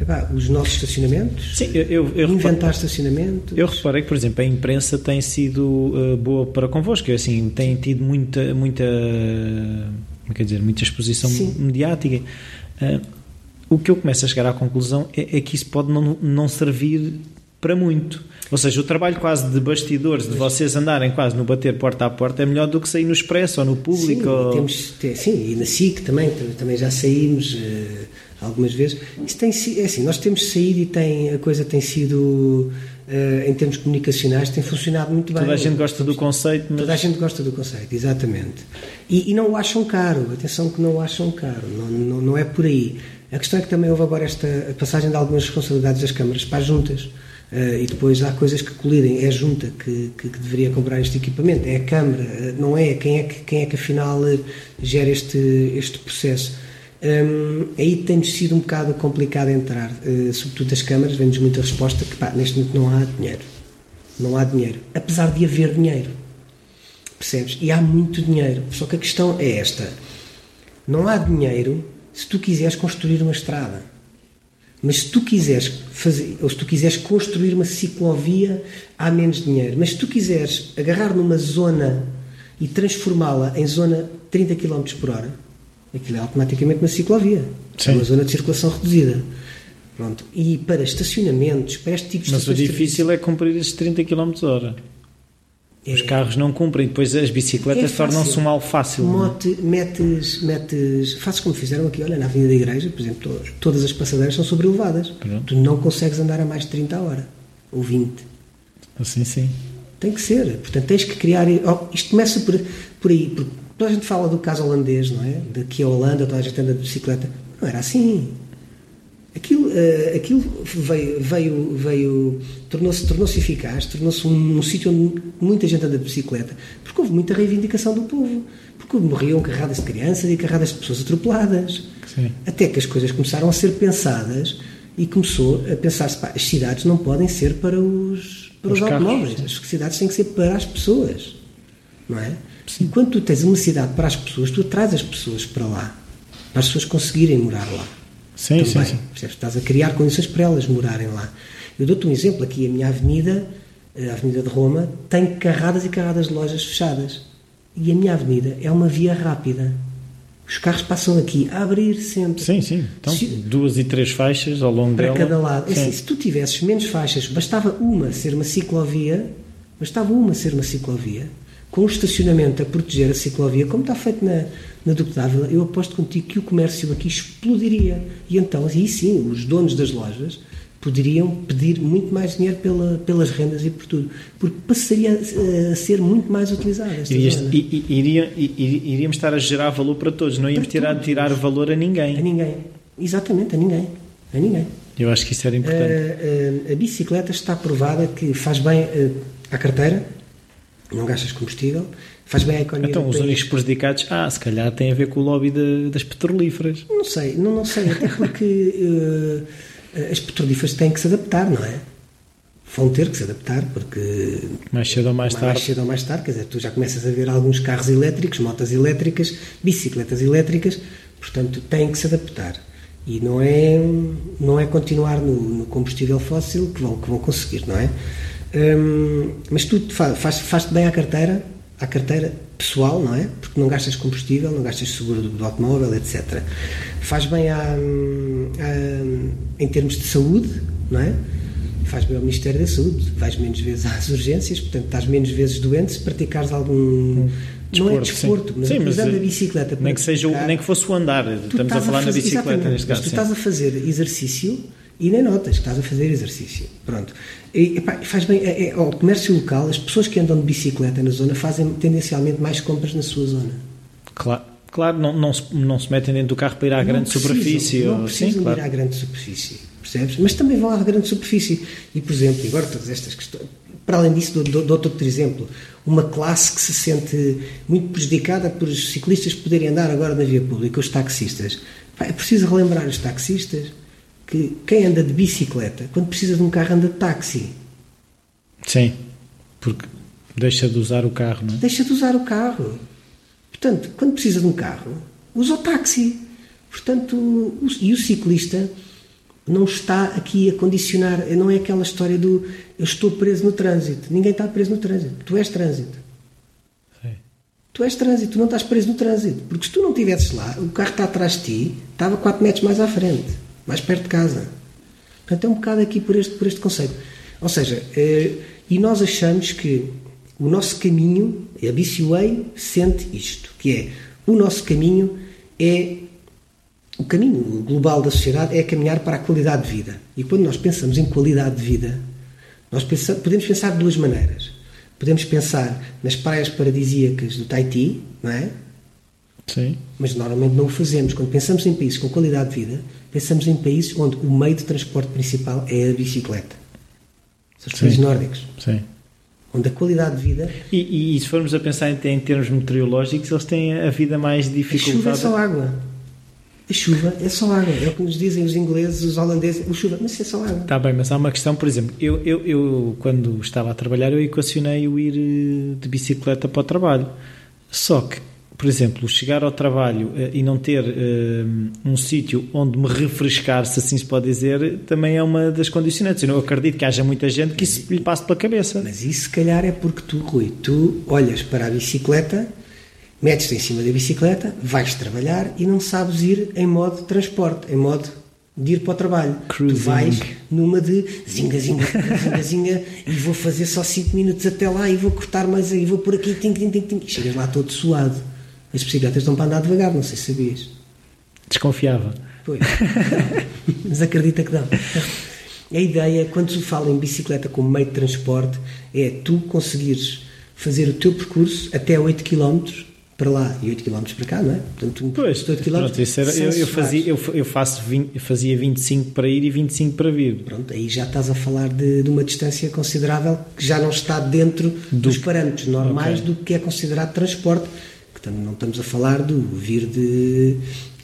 [0.00, 3.56] epá, os nossos estacionamentos, Sim, eu, eu, inventar reparo- estacionamentos.
[3.58, 7.76] Eu reparei que, por exemplo, a imprensa tem sido uh, boa para convosco, assim, tem
[7.76, 8.84] tido muita, muita,
[10.22, 11.54] como quer dizer, muita exposição Sim.
[11.58, 12.20] mediática.
[12.80, 13.00] Uh,
[13.70, 16.48] o que eu começo a chegar à conclusão é, é que isso pode não, não
[16.48, 17.14] servir
[17.60, 18.22] para muito.
[18.50, 22.10] Ou seja, o trabalho quase de bastidores, de vocês andarem quase no bater porta a
[22.10, 24.22] porta, é melhor do que sair no expresso ou no público.
[24.22, 28.04] Sim, ou- e temos, te- sim, e na SIC também, tam- também já saímos eh,
[28.40, 28.98] algumas vezes.
[29.26, 32.70] Isso tem sido, é assim, nós temos saído e tem, a coisa tem sido,
[33.08, 35.42] eh, em termos comunicacionais, tem funcionado muito bem.
[35.42, 38.64] Toda a gente gosta do conceito, mas Toda a gente gosta do conceito, exatamente.
[39.08, 42.38] E, e não o acham caro, atenção que não o acham caro, não, não, não
[42.38, 42.96] é por aí.
[43.32, 44.48] A questão é que também houve agora esta
[44.78, 47.10] passagem de algumas responsabilidades das câmaras para as juntas.
[47.52, 49.24] eh, e depois há coisas que colidem.
[49.24, 52.76] É a junta que, que, que deveria comprar este equipamento, é a Câmara, eh, não
[52.76, 52.94] é?
[52.94, 54.20] Quem é que, quem é que afinal
[54.82, 55.38] gera este,
[55.76, 56.56] este processo?
[57.00, 62.04] Hum, aí tem-nos sido um bocado complicado entrar, eh, sobretudo das câmaras, vem-nos muita resposta
[62.04, 63.40] que pá, neste momento não há dinheiro.
[64.18, 64.80] Não há dinheiro.
[64.92, 66.10] Apesar de haver dinheiro.
[67.16, 67.58] Percebes?
[67.60, 68.64] E há muito dinheiro.
[68.72, 69.92] Só que a questão é esta:
[70.86, 73.82] não há dinheiro se tu quiseres construir uma estrada.
[74.82, 78.62] Mas se tu quiseres fazer, ou se tu quiseres construir uma ciclovia,
[78.96, 79.76] há menos dinheiro.
[79.78, 82.06] Mas se tu quiseres agarrar numa zona
[82.60, 85.47] e transformá-la em zona 30 km por hora,
[85.94, 87.44] Aquilo é automaticamente uma ciclovia.
[87.78, 87.90] Sim.
[87.92, 89.22] É uma zona de circulação reduzida.
[89.96, 90.24] Pronto.
[90.34, 94.32] E para estacionamentos, para este tipo de Mas o difícil é cumprir esses 30 km
[94.44, 94.76] hora.
[95.86, 96.04] Os É.
[96.04, 99.04] carros não cumprem, depois as bicicletas É tornam-se um mal fácil.
[99.04, 99.06] é?
[99.06, 103.52] Mote, metes, metes, fazes como fizeram aqui, olha, na Avenida da Igreja, por exemplo, to-
[103.58, 105.08] todas as passadeiras são sobreelevadas.
[105.10, 105.44] Pronto.
[105.46, 107.28] Tu não consegues andar a mais de 30 a hora,
[107.72, 108.22] ou 20.
[109.00, 109.48] Assim sim.
[109.98, 110.58] Tem que ser.
[110.58, 111.46] Portanto, tens que criar.
[111.48, 112.60] oh, isto começa por,
[113.00, 113.32] por aí.
[113.34, 115.40] Porque toda a gente fala do caso holandês, não é?
[115.52, 117.30] De que a Holanda, toda a gente anda de bicicleta.
[117.62, 118.28] Não era assim.
[119.34, 125.68] Aquilo, eh, aquilo veio, veio, veio tornou-se tornou eficaz, tornou-se um, um sítio onde muita
[125.68, 128.42] gente anda de bicicleta, porque houve muita reivindicação do povo,
[128.78, 131.84] porque morriam carradas de crianças e carradas de pessoas atropeladas.
[132.12, 132.32] Sim.
[132.46, 134.58] Até que as coisas começaram a ser pensadas
[134.96, 139.40] e começou a pensar-se, as cidades não podem ser para os, para Os os, automóveis,
[139.44, 141.36] as cidades têm que ser para as pessoas,
[142.08, 142.32] não é?
[142.80, 145.96] E quando tu tens uma cidade para as pessoas, tu traz as pessoas para lá,
[146.52, 147.86] para as pessoas conseguirem morar lá.
[148.36, 148.98] Sim, sim, Também, sim.
[149.10, 149.34] percebes?
[149.34, 151.32] Estás a criar condições para elas morarem lá.
[151.78, 153.46] Eu dou-te um exemplo aqui, a minha avenida,
[153.98, 157.22] a Avenida de Roma, tem carradas e carradas de lojas fechadas.
[157.76, 159.72] E a minha avenida é uma via rápida.
[160.46, 162.42] Os carros passam aqui a abrir sempre.
[162.42, 162.86] Sim, sim.
[163.00, 165.18] Então, Se- duas e três faixas ao longo para dela.
[165.18, 165.70] cada lado.
[165.70, 165.82] É Sim.
[165.82, 169.30] assim, se tu tivesses menos faixas, bastava uma ser uma ciclovia,
[169.78, 171.28] bastava uma ser uma ciclovia,
[171.70, 174.44] com o estacionamento a proteger a ciclovia, como está feito na,
[174.86, 178.02] na Duque d'Ávila, eu aposto contigo que o comércio aqui explodiria.
[178.28, 180.40] E então, aí sim, os donos das lojas
[180.80, 185.76] poderiam pedir muito mais dinheiro pela, pelas rendas e por tudo, porque passaria a, a
[185.76, 190.38] ser muito mais utilizada Irias- i- iria- i- iríamos estar a gerar valor para todos,
[190.38, 191.04] não íamos tirar, todos.
[191.04, 192.22] tirar valor a A ninguém.
[192.22, 192.54] ninguém.
[192.98, 193.88] Exatamente, a ninguém.
[194.32, 194.66] A ninguém.
[194.98, 195.82] Eu acho que isso era importante.
[195.92, 199.10] A, a- a bicicleta está provada que faz bem eh,
[199.50, 200.06] à carteira,
[200.92, 201.86] não gastas combustível,
[202.24, 205.20] faz bem à economia então, os únicos prejudicados, ah, se calhar tem a ver com
[205.20, 206.84] o lobby de- das petrolíferas.
[206.88, 209.44] Não sei, não, não sei, até porque
[209.94, 211.74] eh, as petrolíferas têm que se adaptar, não é?
[212.76, 215.60] Vão ter que se adaptar, porque Mais cedo ou mais mais tarde.
[215.62, 218.72] cedo ou mais tarde, quer dizer, tu já começas a ver alguns carros elétricos, motas
[218.72, 219.34] elétricas,
[219.64, 220.78] bicicletas elétricas,
[221.18, 222.56] portanto têm que se adaptar.
[223.06, 223.78] E não é,
[224.38, 227.88] não é continuar no, no combustível fóssil que vão, que vão conseguir, não é?
[228.54, 231.44] Hum, mas tu fa- faz, faz-te bem à carteira,
[231.80, 233.28] à carteira pessoal, não é?
[233.40, 236.42] Porque não gastas combustível, não gastas seguro do, do automóvel, etc.
[237.00, 239.22] Faz bem à, à-
[239.58, 241.12] em termos de saúde, não é?
[241.84, 245.58] Faz bem ao Ministério da Saúde, vais menos vezes às urgências, portanto estás menos vezes
[245.60, 247.28] doente se praticares algum.
[247.76, 248.12] não é Desporto, sim.
[248.12, 250.94] desporto, mas Sim, mas, utilizando eh, a bicicleta Nem que, seja, nem que fosse o
[250.94, 253.02] andar, estamos a falar na fazer- bicicleta exatamente, neste mas caso.
[253.02, 253.16] tu sim.
[253.16, 254.58] estás a fazer exercício
[255.00, 256.66] e nem notas que estás a fazer exercício.
[256.84, 257.14] Pronto.
[257.54, 261.02] E, epá, faz bem, é, é, ao comércio local, as pessoas que andam de bicicleta
[261.02, 263.52] na zona fazem tendencialmente mais compras na sua zona.
[264.14, 266.84] Claro, claro não, não, se, não se metem dentro do carro para ir à Não
[266.84, 267.84] grande precisam, superfície.
[267.84, 268.58] Não ou- precisam sim, claro.
[268.60, 270.16] ir à grande superfície, percebes?
[270.18, 271.62] Mas também vão à grande superfície.
[271.94, 273.46] E, por exemplo, agora todas estas questões.
[273.86, 275.48] Para além disso, dou- dou- outro exemplo.
[275.86, 280.40] Uma classe que se sente muito prejudicada por os ciclistas poderem andar agora na via
[280.42, 281.60] pública, os taxistas.
[281.96, 283.68] Pá, é preciso relembrar os taxistas
[284.28, 287.48] que quem anda de bicicleta, quando precisa de um carro, anda de táxi.
[288.66, 288.92] Sim,
[289.58, 289.86] porque
[290.36, 291.56] deixa de usar o carro, não é?
[291.56, 292.78] Deixa de usar o carro.
[293.50, 294.92] Portanto, quando precisa de um carro,
[295.34, 296.20] usa o táxi.
[296.70, 298.70] Portanto, o- e o ciclista
[299.46, 302.46] não está aqui a condicionar, não é aquela história do
[302.78, 304.12] eu estou preso no trânsito.
[304.12, 305.24] Ninguém está preso no trânsito.
[305.24, 305.96] Tu és trânsito.
[307.00, 307.12] Sim.
[307.72, 309.40] Tu és trânsito, tu não estás preso no trânsito.
[309.48, 312.62] Porque se tu não estivesses lá, o carro está atrás de ti, estava 4 metros
[312.62, 313.24] mais à frente,
[313.68, 314.48] mais perto de casa.
[315.26, 316.94] Portanto, é um bocado aqui por este, por este conceito.
[317.40, 318.32] Ou seja, eh,
[318.68, 319.84] e nós achamos que
[320.40, 323.88] o nosso caminho, a BCUA sente isto, que é
[324.26, 325.18] o nosso caminho
[325.60, 325.98] é
[326.98, 330.00] o caminho global da sociedade é caminhar para a qualidade de vida.
[330.16, 332.00] E quando nós pensamos em qualidade de vida,
[332.72, 334.50] nós pensa- podemos pensar de duas maneiras.
[334.98, 338.50] Podemos pensar nas praias paradisíacas do Tahiti, não é?
[339.48, 339.76] Sim.
[339.98, 341.12] Mas normalmente não o fazemos.
[341.14, 342.80] Quando pensamos em países com qualidade de vida,
[343.10, 346.54] pensamos em países onde o meio de transporte principal é a bicicleta.
[347.58, 347.86] São os Sim.
[347.86, 348.80] países nórdicos, Sim.
[349.52, 350.50] onde a qualidade de vida.
[350.70, 354.16] E, e- e se formos a pensar em, em termos meteorológicos, eles têm a vida
[354.18, 355.16] mais A chuva é dificultada.
[355.16, 355.74] só água.
[356.70, 357.72] A chuva é só água.
[357.82, 359.66] É o que nos dizem os ingleses, os holandeses.
[359.66, 360.58] O chuva, mas é só água.
[360.60, 364.12] Está bem, mas há uma questão, por exemplo, eu, eu, eu quando estava a trabalhar,
[364.12, 367.08] eu equacionei o ir eh, de bicicleta para o trabalho.
[367.70, 368.18] Só que,
[368.58, 371.44] por exemplo, chegar ao trabalho eh, e não ter eh,
[371.84, 376.24] um sítio onde me refrescar, se assim se pode dizer, também é uma das condicionantes.
[376.24, 378.82] Eu não acredito que haja muita gente que isso lhe passe pela cabeça.
[378.84, 382.48] Mas isso, se calhar, é porque tu, Rui, tu olhas para a bicicleta
[383.20, 387.76] Metes-te em cima da bicicleta, vais trabalhar e não sabes ir em modo transporte, em
[387.76, 388.08] modo
[388.56, 389.36] de ir para o trabalho.
[389.48, 389.74] Cruising.
[389.74, 394.68] Tu vais numa de zinga, zinga, zinga, zinga, e vou fazer só 5 minutos até
[394.70, 397.00] lá e vou cortar mais aí, vou por aqui, tim, tim, tim, tim.
[397.04, 398.14] E chegas lá todo suado.
[398.72, 400.68] As bicicletas estão para andar devagar, não sei se sabias.
[401.48, 402.14] Desconfiava.
[402.44, 402.60] Pois.
[403.84, 404.64] Mas acredita que dão.
[405.72, 408.58] A ideia, quando se fala em bicicleta como meio de transporte,
[408.94, 410.22] é tu conseguires
[410.54, 412.60] fazer o teu percurso até 8 km
[413.16, 414.60] para lá e 8 km para cá, não é?
[414.78, 415.70] Portanto, Pois, percurso de 8 km.
[415.78, 419.44] pronto, isso era- eu, eu fazia, eu, eu faço 20, eu fazia 25 para ir
[419.44, 420.36] e 25 para vir.
[420.44, 424.20] Pronto, aí já estás a falar de, de uma distância considerável que já não está
[424.20, 426.26] dentro dos parâmetros normais Ok.
[426.34, 427.66] do que é considerado transporte.
[428.20, 430.56] Tam- não estamos a falar do vir de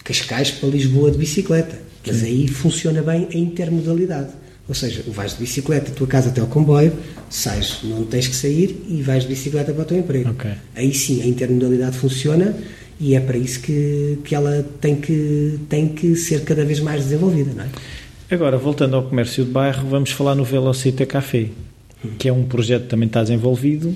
[0.03, 1.79] Cascais para Lisboa de bicicleta.
[2.07, 4.29] Mas aí funciona bem a intermodalidade.
[4.69, 6.93] Ou seja, vais de bicicleta da tua casa até ao comboio,
[7.31, 10.31] sais, não tens que sair e vais de bicicleta para o teu emprego.
[10.31, 10.51] Ok.
[10.75, 12.55] Aí sim a intermodalidade funciona
[13.01, 17.05] e é para isso que, que ela tem que, tem que ser cada vez mais
[17.05, 17.69] desenvolvida, não é?
[18.31, 21.49] Agora, voltando ao comércio de bairro, vamos falar no Velocita Café,
[22.19, 23.95] que é um projeto que também está desenvolvido.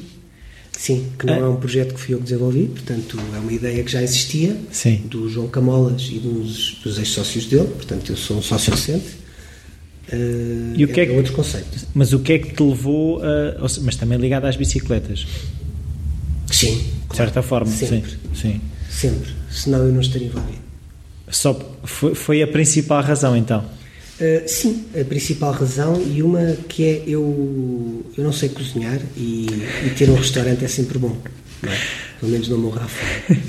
[0.80, 1.38] Sim, que não É.
[1.40, 4.56] é um projeto que fui eu que desenvolvi, portanto é uma ideia que já existia,
[4.70, 5.02] Sim.
[5.10, 9.18] do João Camolas e dos, dos ex-sócios dele, portanto eu sou um sócio recente.
[10.12, 11.84] Uh, E o que é que- outro conceito?
[11.92, 13.60] Mas o que é que te levou a.
[13.82, 15.26] Mas também ligado às bicicletas,
[16.50, 17.70] Sim, de certa forma.
[17.70, 18.10] Sempre.
[18.12, 18.16] Sim.
[18.34, 18.60] sim.
[18.88, 20.58] sempre, senão eu não estaria envolvido.
[21.30, 23.64] Só foi, foi a principal razão então.
[24.20, 29.46] Uh, sim, a principal razão e uma que é eu, eu não sei cozinhar e,
[29.86, 31.16] e ter um restaurante é sempre bom.
[31.62, 31.78] Não é?
[32.18, 33.42] Pelo menos não morro à fome.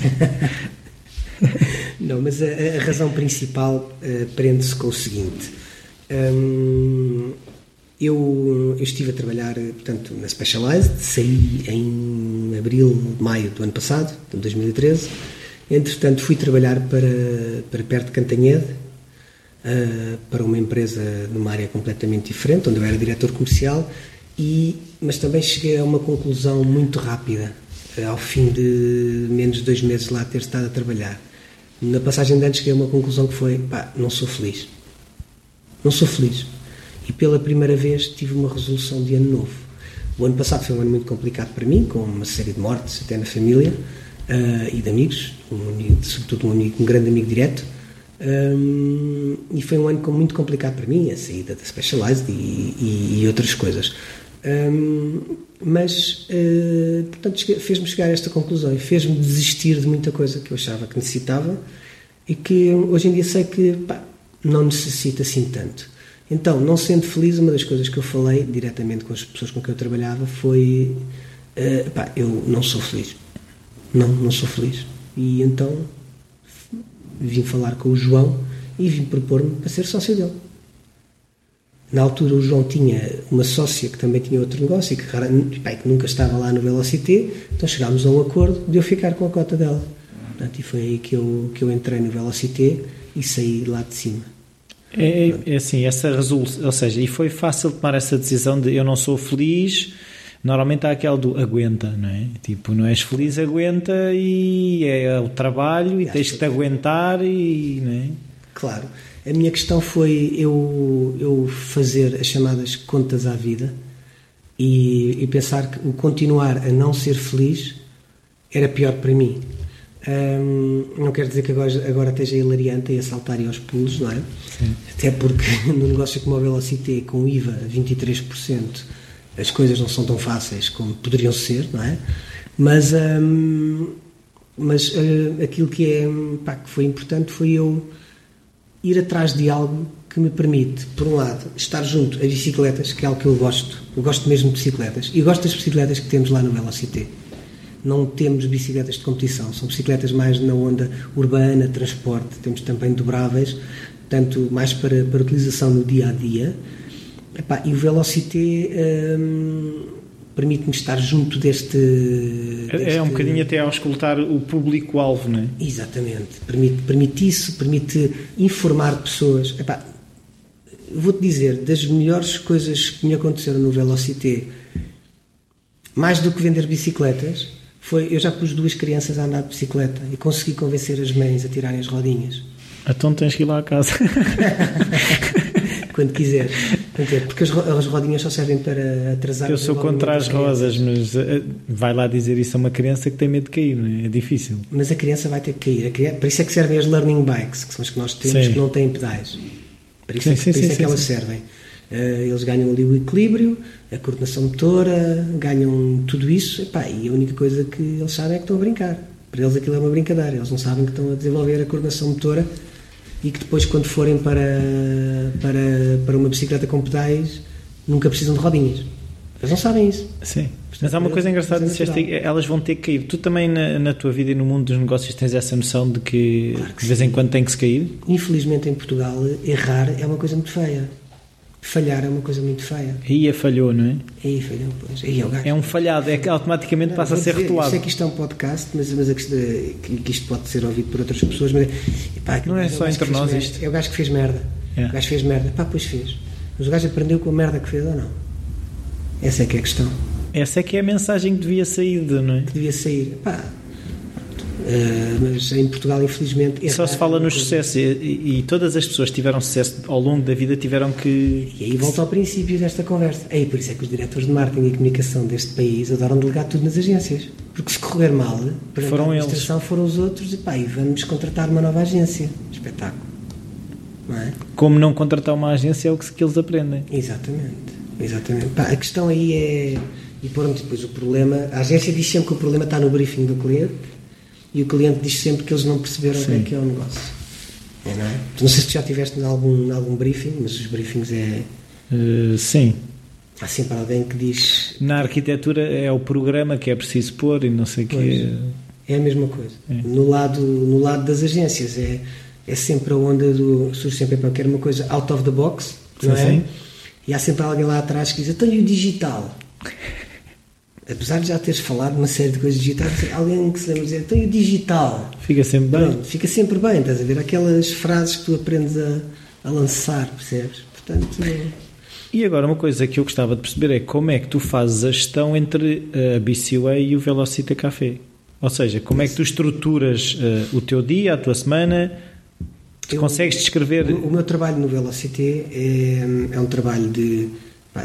[1.98, 5.50] não, mas a, a razão principal uh, prende-se com o seguinte.
[6.10, 7.32] Hum,
[8.00, 14.16] eu, eu estive a trabalhar, portanto, na Specialized, saí em abril, maio do ano passado,
[14.32, 15.08] de 2013.
[15.70, 18.64] Entretanto, fui trabalhar para, para perto de Cantanhede,
[19.64, 23.90] uh, para uma empresa numa área completamente diferente, onde eu era diretor comercial,
[24.38, 27.54] e, mas também cheguei a uma conclusão muito rápida,
[27.98, 31.20] uh, ao fim de menos de dois meses lá ter estado a trabalhar.
[31.80, 34.68] Na passagem de anos cheguei a uma conclusão que foi, pá, não sou feliz.
[35.82, 36.44] Não sou feliz.
[37.08, 39.70] E pela primeira vez tive uma resolução de ano novo.
[40.18, 43.00] O ano passado foi um ano muito complicado para mim, com uma série de mortes
[43.02, 43.72] até na família
[44.28, 47.64] uh, e de amigos, um amigo, sobretudo um, amigo, um grande amigo direto.
[48.20, 53.20] Um, e foi um ano muito complicado para mim, a saída da Specialized e, e-
[53.22, 53.94] e outras coisas.
[54.44, 55.20] Um,
[55.62, 60.50] mas, uh, portanto, fez-me chegar a esta conclusão e fez-me desistir de muita coisa que
[60.50, 61.58] eu achava que necessitava
[62.28, 64.02] e que hoje em dia sei que pá,
[64.44, 65.88] não necessita assim tanto.
[66.30, 69.60] Então, não sendo feliz, uma das coisas que eu falei diretamente com as pessoas com
[69.60, 70.94] quem eu trabalhava foi:
[71.56, 73.16] uh, pá, eu não sou feliz.
[73.92, 74.86] Não, não sou feliz.
[75.16, 75.76] E então
[77.20, 78.38] vim falar com o João
[78.78, 80.32] e vim propor-me para ser sócio dele.
[81.92, 85.74] Na altura o João tinha uma sócia que também tinha outro negócio e que, pá,
[85.74, 89.26] que nunca estava lá no Velocity, então chegámos a um acordo de eu ficar com
[89.26, 89.82] a cota dela.
[90.28, 92.82] Portanto, e foi aí que eu, que eu entrei no Velocity
[93.14, 94.22] e saí lá de cima.
[94.96, 98.84] É, é assim, essa resolução, ou seja, e foi fácil tomar essa decisão de eu
[98.84, 99.92] não sou feliz.
[100.42, 102.26] Normalmente há aquele do aguenta, não é?
[102.42, 106.44] Tipo, não és feliz, aguenta e é o trabalho e acho tens que- que te
[106.46, 107.80] aguentar e.
[107.84, 108.08] Não é?
[108.54, 108.84] Claro.
[109.26, 113.72] A minha questão foi eu, eu fazer as chamadas contas à vida
[114.58, 117.74] e, e pensar que o continuar a não ser feliz
[118.52, 119.40] era pior para mim.
[120.08, 124.00] Hum, não quero dizer que agora, agora esteja hilariante e a saltar e aos pulos,
[124.00, 124.22] não é?
[124.96, 128.60] Até porque no negócio como o Velocity, com IVA a 23%,
[129.36, 131.98] as coisas não são tão fáceis como poderiam ser, não é?
[132.58, 133.94] Mas, hum,
[134.56, 136.08] mas eh, aquilo que, é,
[136.44, 137.88] pá, que foi importante foi eu
[138.82, 143.04] ir atrás de algo que me permite, por um lado, estar junto a bicicletas, que
[143.04, 143.80] é algo que eu gosto.
[143.96, 145.10] Eu gosto mesmo de bicicletas.
[145.14, 147.06] E gosto das bicicletas que temos lá no Velocity.
[147.84, 152.38] Não temos bicicletas de competição, são bicicletas mais na onda urbana, transporte.
[152.42, 153.56] Temos também dobráveis,
[154.08, 156.56] tanto mais para, para utilização no dia a dia.
[157.38, 158.70] Epá, e o Velocity
[159.18, 159.86] hum,
[160.34, 161.76] permite-me estar junto deste,
[162.70, 165.44] É, é um deste- bocadinho até ao escutar o público-alvo, não é?
[165.60, 166.40] Exatamente.
[166.46, 169.54] Permite, permite isso, permite informar pessoas.
[169.58, 169.84] Epá,
[170.92, 174.48] Vou-te dizer, das melhores coisas que me aconteceram no Velocity,
[175.94, 177.46] mais do que vender bicicletas,
[177.80, 181.44] foi eu já pus duas crianças a andar de bicicleta e consegui convencer as mães
[181.44, 182.42] a tirarem as rodinhas.
[182.88, 183.92] Então tens que ir lá a casa.
[185.92, 186.52] quando quiseres.
[187.26, 191.42] Porque as, as rodinhas só servem para atrasar Eu sou contra as rosas, mas uh,
[191.68, 194.06] vai lá dizer isso a uma criança que tem medo de cair, não é?
[194.06, 194.58] É difícil.
[194.70, 195.90] Mas a criança vai ter que cair.
[195.92, 198.46] Criança, por isso é que servem as learning bikes, que são as que nós temos
[198.46, 198.52] sim.
[198.52, 199.38] que não têm pedais.
[200.06, 201.38] Por isso sim, é que, sim, isso é que elas servem.
[201.38, 203.58] Uh, eles ganham ali o equilíbrio,
[203.90, 208.36] a coordenação motora, ganham tudo isso, epá, e a única coisa que eles sabem é
[208.36, 208.98] que estão a brincar.
[209.30, 212.08] Para eles aquilo é uma brincadeira, eles não sabem que estão a desenvolver a coordenação
[212.08, 212.44] motora
[213.22, 214.40] e que depois, quando forem para,
[215.40, 217.40] para, para uma bicicleta com pedais,
[217.86, 218.84] nunca precisam de rodinhas.
[219.40, 220.06] Eles não sabem isso.
[220.22, 220.48] Sim.
[220.82, 223.06] Mas há uma coisa engraçada, disseste, elas vão ter que cair.
[223.06, 226.00] Tu também, na, na, tua vida e no mundo dos negócios, tens essa noção de
[226.00, 227.04] que, claro que de vez sim.
[227.06, 227.98] em quando tem que se cair?
[228.08, 229.14] Infelizmente, em Portugal,
[229.44, 230.88] errar é uma coisa muito feia.
[231.62, 232.96] Falhar é uma coisa muito feia.
[233.08, 233.96] Aí a falhou, não é?
[234.24, 235.04] Aí falhou, pois.
[235.04, 237.68] Aí é, é um falhado, é que automaticamente não, passa a ser dizer, rotulado.
[237.68, 240.48] Eu sei que isto é um podcast, mas, mas a questão, é que isto pode
[240.48, 241.68] ser ouvido por outras pessoas, mas
[242.16, 243.62] epá, não é só entre nós isto.
[243.62, 244.42] É o gajo que fez merda.
[244.76, 244.86] É.
[244.86, 245.52] O gajo fez merda.
[245.54, 246.16] Pá, pois fez.
[246.58, 248.08] Mas o gajo aprendeu com a merda que fez ou não?
[249.22, 249.90] Essa é que é a questão.
[250.32, 252.42] Essa é que é a mensagem que devia sair, não é?
[252.42, 253.18] Que devia sair.
[253.22, 253.44] Pá,
[254.60, 256.68] Uh, mas em Portugal, infelizmente.
[256.70, 260.22] Só se fala no sucesso e, e, todas as pessoas que tiveram sucesso ao longo
[260.22, 261.52] da vida tiveram que.
[261.58, 263.26] E aí volta ao princípio desta conversa.
[263.30, 266.44] Aí por isso é que os diretores de marketing e comunicação deste país adoram delegar
[266.44, 267.28] tudo nas agências.
[267.54, 268.38] Porque se correr mal,
[268.88, 269.68] foram a administração eles.
[269.68, 272.28] foram os outros e pá, e vamos contratar uma nova agência.
[272.52, 273.02] Espetáculo.
[274.08, 274.32] Não é?
[274.54, 276.84] Como não contratar uma agência é o que, que eles aprendem.
[276.92, 277.80] Exatamente.
[277.98, 278.46] Exatamente.
[278.48, 279.78] Pá, a questão aí é.
[280.22, 281.48] E pronto, depois o problema.
[281.52, 283.72] A agência diz sempre que o problema está no briefing do cliente
[284.52, 287.00] e o cliente diz sempre que eles não perceberam o que é o negócio.
[287.86, 288.20] É, não, é?
[288.40, 291.42] não sei se já tiveste em algum, algum briefing, mas os briefings é.
[291.90, 292.74] Uh, sim.
[293.40, 294.76] Há sempre alguém que diz.
[294.80, 298.38] Na arquitetura é o programa que é preciso pôr e não sei o que.
[298.86, 299.54] É a mesma coisa.
[299.68, 299.74] É.
[299.74, 302.00] No, lado, no lado das agências é,
[302.46, 303.74] é sempre a onda do.
[303.74, 306.26] surge sempre para querer uma coisa out of the box, não sim, é?
[306.26, 306.44] Sim.
[307.08, 309.34] E há sempre alguém lá atrás que diz: então e o digital?
[310.90, 313.90] Apesar de já teres falado uma série de coisas digitais, alguém que se lembra de
[313.90, 315.10] dizer, tem o digital.
[315.20, 315.80] Fica sempre bem.
[315.80, 317.18] Pronto, fica sempre bem, estás a ver?
[317.18, 319.00] Aquelas frases que tu aprendes a,
[319.44, 320.62] a lançar, percebes?
[320.72, 321.06] Portanto.
[322.12, 324.84] E agora, uma coisa que eu gostava de perceber é como é que tu fazes
[324.84, 327.94] a gestão entre a BCUA e o Velocita Café.
[328.40, 331.92] Ou seja, como é que tu estruturas uh, o teu dia, a tua semana?
[332.88, 333.90] Tu eu, consegues descrever.
[333.92, 337.28] O, o, meu trabalho no Velocity é, é um trabalho de,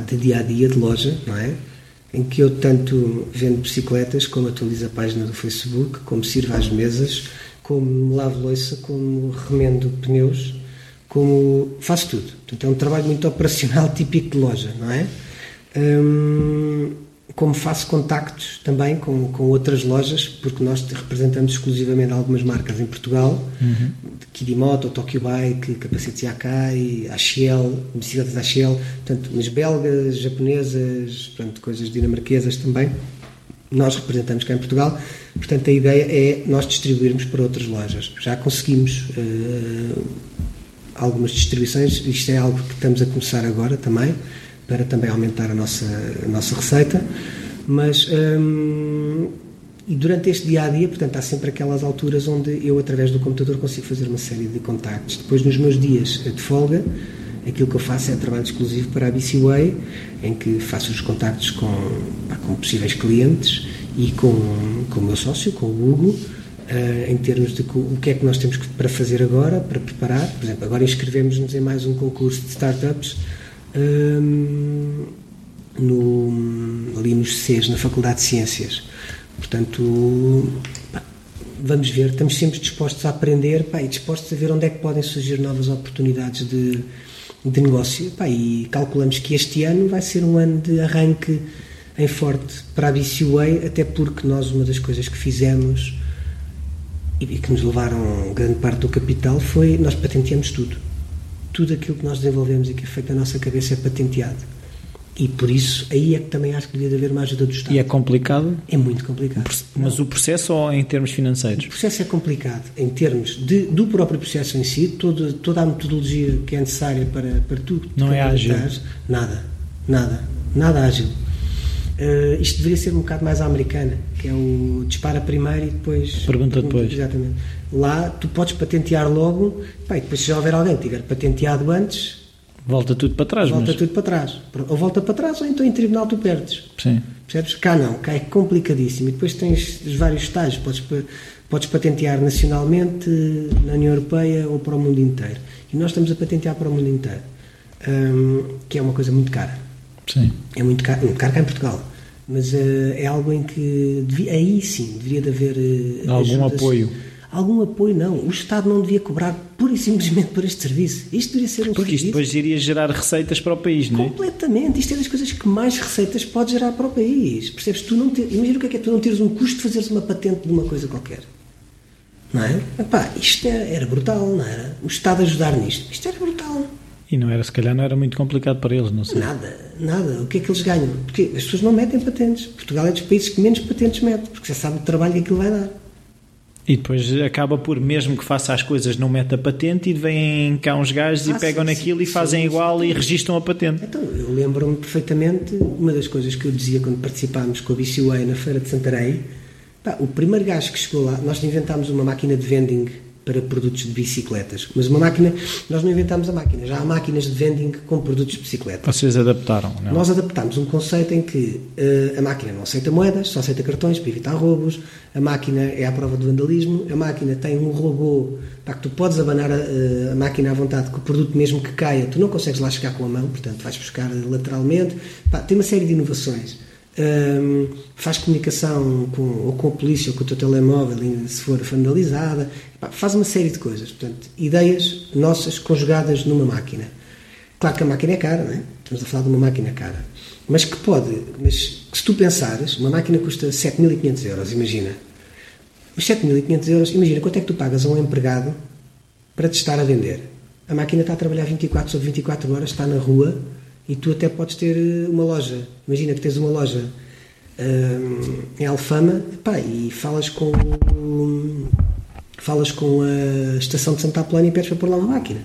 [0.07, 1.53] de dia a dia, de loja, não é?
[2.15, 6.69] Em que eu tanto vendo bicicletas, como atualizo a página do Facebook, como sirvo às
[6.69, 7.23] mesas,
[7.61, 10.55] como lavo louça, como remendo pneus,
[11.09, 12.31] como faço tudo.
[12.47, 15.07] Portanto, é um trabalho muito operacional, típico de loja, não é?
[15.75, 16.93] Hum,
[17.35, 22.85] como faço contactos também com, com outras lojas, porque nós representamos exclusivamente algumas marcas em
[22.85, 23.91] Portugal, uhum.
[24.31, 31.89] Kidimoto, Tokyo Bike, Capacetes Yakai, a Shell, bicicletas Shell, portanto, mas belgas, japonesas, portanto, coisas
[31.89, 32.89] dinamarquesas também,
[33.69, 34.97] nós representamos cá em Portugal,
[35.33, 38.13] portanto a ideia é nós distribuirmos para outras lojas.
[38.21, 40.03] Já conseguimos uh,
[40.95, 44.15] algumas distribuições, isto é algo que estamos a começar agora também,
[44.67, 45.85] para também aumentar a nossa,
[46.23, 47.03] a nossa receita.
[47.67, 49.29] Mas hum,
[49.87, 53.19] e durante este dia a dia, portanto, há sempre aquelas alturas onde eu, através do
[53.19, 55.17] computador, consigo fazer uma série de contactos.
[55.17, 56.83] Depois, nos meus dias de folga,
[57.47, 59.77] aquilo que eu faço é trabalho exclusivo para a BCWay,
[60.23, 61.71] em que faço os contactos com,
[62.47, 67.53] com possíveis clientes e com, com o meu sócio, com o Hugo, uh, em termos
[67.53, 70.27] de o que é que nós temos para fazer agora, para preparar.
[70.39, 73.17] Por exemplo, agora inscrevemos-nos em mais um concurso de startups
[75.79, 78.83] no, ali nos CES, na Faculdade de Ciências.
[79.37, 80.49] Portanto,
[80.91, 81.03] pá,
[81.61, 84.79] vamos ver, estamos sempre dispostos a aprender pá, e dispostos a ver onde é que
[84.79, 86.83] podem surgir novas oportunidades de,
[87.43, 88.11] de negócio.
[88.11, 91.41] Pá, e calculamos que este ano vai ser um ano de arranque
[91.97, 95.97] em forte para a BCUA, até porque nós, uma das coisas que fizemos
[97.21, 100.84] e que nos levaram grande parte do capital foi nós patenteamos tudo
[101.55, 104.35] tudo aquilo que nós desenvolvemos e que é feito na nossa cabeça é patenteado.
[105.17, 107.73] E por isso, aí é que também acho que devia haver uma ajuda do Estado.
[107.73, 108.57] E é complicado?
[108.67, 109.49] É muito complicado.
[109.73, 110.03] Mas Não.
[110.03, 111.67] o processo ou em termos financeiros?
[111.67, 112.69] O processo é complicado.
[112.75, 117.05] Em termos de, do próprio processo em si, toda, toda a metodologia que é necessária
[117.05, 117.89] para, para tudo.
[117.95, 118.53] Não é ágil?
[119.07, 119.45] Nada.
[119.87, 120.21] Nada.
[120.53, 121.07] Nada ágil.
[121.97, 125.69] Uh, isto deveria ser um bocado mais à americana, que é o dispara primeiro e
[125.69, 126.25] depois.
[126.25, 126.93] Pergunta, pergunta depois.
[126.93, 127.35] Exatamente.
[127.71, 131.71] Lá tu podes patentear logo, pá, e depois se já houver alguém que tiver patenteado
[131.71, 132.25] antes.
[132.67, 133.75] Volta tudo para trás, Volta mas...
[133.75, 134.39] tudo para trás.
[134.67, 136.63] Ou volta para trás, ou então em tribunal tu perdes.
[136.77, 137.01] Sim.
[137.27, 137.55] Percebes?
[137.55, 139.09] Cá não, cá é complicadíssimo.
[139.09, 140.61] E depois tens os vários estágios.
[140.63, 140.83] Podes,
[141.49, 143.09] podes patentear nacionalmente,
[143.65, 145.39] na União Europeia ou para o mundo inteiro.
[145.71, 147.21] E nós estamos a patentear para o mundo inteiro.
[147.87, 149.64] hum, que é uma coisa muito cara.
[150.07, 150.31] Sim.
[150.55, 151.91] É muito caro, muito caro cá em Portugal.
[152.27, 155.57] Mas uh, é algo em que devia, aí sim deveria de haver
[156.05, 156.53] uh, algum ajudas.
[156.53, 156.89] apoio.
[157.31, 158.15] Algum apoio não.
[158.19, 161.07] O Estado não devia cobrar pura e simplesmente por este serviço.
[161.11, 162.05] Isto deveria ser um Porque isto serviço.
[162.05, 164.07] depois iria gerar receitas para o país, não é?
[164.07, 164.79] Completamente.
[164.79, 167.49] Isto é das coisas que mais receitas pode gerar para o país.
[167.49, 167.81] Percebes?
[167.81, 169.63] Tu não ter, imagina o que é que é tu não teres um custo de
[169.63, 171.19] fazeres uma patente de uma coisa qualquer.
[172.33, 172.61] Não é?
[172.79, 174.77] Epá, isto era, era brutal, não era?
[174.81, 175.91] O Estado ajudar nisto.
[175.91, 176.65] Isto era brutal.
[177.11, 179.19] E não era, se calhar não era muito complicado para eles, não sei.
[179.19, 180.21] Nada, nada.
[180.23, 180.89] O que é que eles ganham?
[181.05, 182.47] Porque as pessoas não metem patentes.
[182.47, 185.37] Portugal é dos países que menos patentes mete, porque já sabe o trabalho que aquilo
[185.37, 185.69] vai dar.
[186.67, 190.57] E depois acaba por, mesmo que faça as coisas, não mete a patente e vêm
[190.57, 193.41] cá uns gajos Ah, e pegam sim, naquilo sim, e fazem igual e registram a
[193.41, 193.83] patente.
[193.83, 198.17] Então, eu lembro-me perfeitamente, uma das coisas que eu dizia quando participámos com a BCUA
[198.25, 199.21] na Feira de Santarém,
[199.83, 202.87] pá, o primeiro gajo que chegou lá, nós inventámos uma máquina de vending
[203.25, 205.33] para produtos de bicicletas, mas uma máquina,
[205.67, 208.91] nós não inventámos a máquina, já há máquinas de vending com produtos de bicicleta.
[208.91, 209.93] Vocês adaptaram, não?
[209.93, 213.97] Nós adaptámos um conceito em que eh, a máquina não aceita moedas, só aceita cartões
[213.97, 214.79] para evitar roubos,
[215.15, 218.89] a máquina é à prova de vandalismo, a máquina tem um robô para que tu
[218.91, 222.19] podes abanar a, eh, a máquina à vontade, que o produto mesmo que caia, tu
[222.19, 224.95] não consegues lá chegar com a mão, portanto vais buscar lateralmente.
[225.31, 226.64] Pá, tem uma série de inovações.
[226.97, 231.61] Ahm, faz comunicação com, ou com a polícia ou com o teu telemóvel se for
[231.61, 232.49] vandalizada,
[232.91, 233.91] faz uma série de coisas.
[233.91, 236.87] Portanto, ideias nossas conjugadas numa máquina.
[237.59, 238.61] Claro que a máquina é cara, não é?
[238.83, 240.05] Estamos a falar de uma máquina cara.
[240.47, 244.91] Mas que pode, mas se tu pensares, uma máquina custa 7.500 euros, imagina.
[245.97, 248.53] Os 7.500 euros, imagina quanto é que tu pagas a um empregado
[249.35, 250.29] para te estar a vender.
[250.67, 253.37] A máquina está a trabalhar 24 sobre 24 horas, está na rua
[253.87, 255.67] e tu até podes ter eh, uma loja.
[255.87, 256.85] Imagina que tens uma loja
[257.59, 260.51] hum, em Alfama pá, e falas com
[262.37, 265.39] falas com a estação de Santa Apolónia e pedes para pôr lá uma máquina.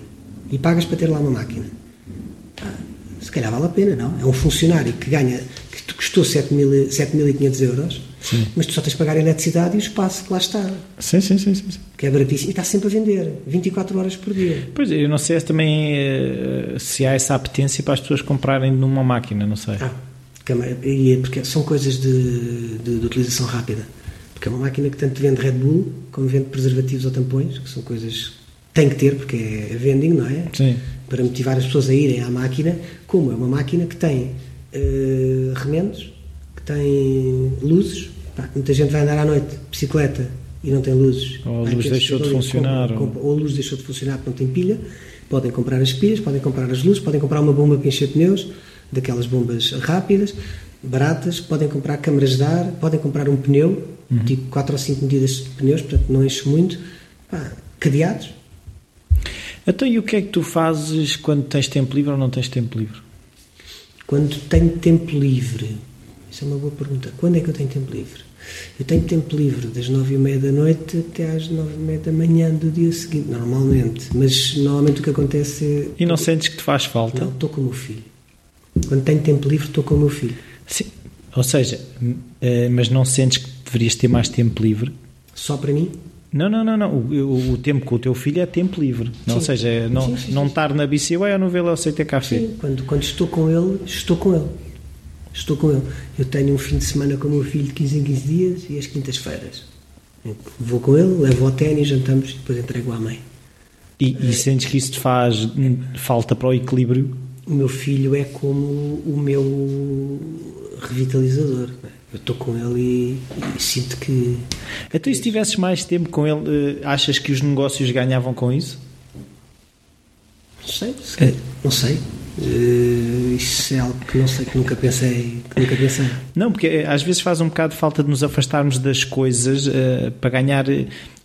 [0.51, 1.65] E pagas para ter lá uma máquina.
[3.21, 4.19] Se calhar vale a pena, não?
[4.19, 8.45] É um funcionário que ganha, que te custou 7.000 7.500 euros, Sim.
[8.55, 10.63] mas tu só tens de pagar a eletricidade e o espaço que lá está,
[10.99, 11.65] Sim, sim, sim, sim.
[11.97, 12.49] que é baratíssimo.
[12.49, 14.69] E está sempre a vender, 24 horas por dia.
[14.75, 18.71] Pois, eu não sei se também eh, se há essa apetência para as pessoas comprarem
[18.71, 19.75] numa máquina, não sei.
[19.81, 19.91] Ah,
[20.83, 23.87] e é porque são coisas de, de- de utilização rápida.
[24.33, 27.69] Porque é uma máquina que tanto vende Red Bull como vende preservativos ou tampões, que
[27.69, 28.33] são coisas que
[28.73, 30.45] tem que ter, porque é vending, não é?
[30.53, 30.75] Sim.
[31.09, 32.75] Para motivar as pessoas a irem à máquina,
[33.07, 34.31] como é uma máquina que tem
[34.73, 36.10] eh, remendos,
[36.65, 38.09] que tem luzes.
[38.35, 40.29] Pá, muita gente vai andar à noite de bicicleta
[40.63, 41.39] e não tem luzes.
[41.45, 43.83] Ou a luz deixou de ali, funcionar, compram- ou- compram- ou a luz deixou de
[43.83, 44.79] funcionar porque não tem pilha,
[45.29, 48.47] podem comprar as pilhas, podem comprar as luzes, podem comprar uma bomba para encher pneus,
[48.91, 50.33] daquelas bombas rápidas,
[50.83, 54.19] baratas, podem comprar câmaras de ar, podem comprar um pneu, Uhum.
[54.25, 56.77] tipo 4 ou 5 medidas de pneus, portanto não enche muito.
[57.29, 58.29] Pá, cadeados,
[59.65, 62.49] Então, e o que é que tu fazes quando tens tempo livre ou não tens
[62.49, 62.99] tempo livre?
[64.07, 65.77] quando tenho tempo livre.
[66.31, 67.11] Isso é uma boa pergunta.
[67.17, 68.21] Quando é que eu tenho tempo livre?
[68.79, 71.99] Eu tenho tempo livre das 9 e meia da noite até às 9 e meia
[71.99, 74.07] da manhã do dia seguinte, normalmente.
[74.15, 75.87] Mas normalmente o que acontece é.
[76.03, 77.23] E não sentes que te faz falta?
[77.25, 78.03] Não, estou com o meu filho.
[78.87, 80.35] Quando tenho tempo livre, estou com o meu filho.
[80.65, 80.85] Sim.
[81.35, 81.79] Ou seja,
[82.41, 84.91] eh, mas não sentes que deverias ter mais tempo livre?
[85.35, 85.91] Só para mim?
[86.33, 86.91] Não, não, não, não.
[86.93, 89.11] O, o- tempo com o teu filho é tempo livre.
[89.27, 90.47] Não, ou seja, é não, Sim, sim, não sim.
[90.49, 92.39] estar na BCUA ou no VLCT Café.
[92.39, 94.45] Sim, quando, quando estou com ele, estou com ele.
[95.33, 95.81] Estou com ele.
[96.19, 98.61] Eu tenho um fim de semana com o meu filho de 15 em 15 dias
[98.69, 99.63] e as quintas-feiras.
[100.59, 103.19] Vou com ele, levo ao ténis, jantamos e depois entrego à mãe.
[103.99, 107.15] E, e sentes que isso te faz hum, falta para o equilíbrio?
[107.45, 110.19] o meu filho é como o meu
[110.81, 111.69] revitalizador.
[111.83, 111.87] é?
[112.13, 113.19] Eu estou com ele e,
[113.57, 114.37] e sinto que.
[114.93, 118.51] Então, e se tivesses mais tempo com ele, eh, achas que os negócios ganhavam com
[118.51, 118.79] isso?
[120.61, 121.99] Não sei, se calhar- não sei.
[122.39, 125.41] Eh, isso é algo que não sei, que nunca pensei.
[125.53, 126.05] Que nunca pensei.
[126.35, 130.11] Não, porque eh, às vezes faz um bocado falta de nos afastarmos das coisas eh,
[130.21, 130.65] para ganhar.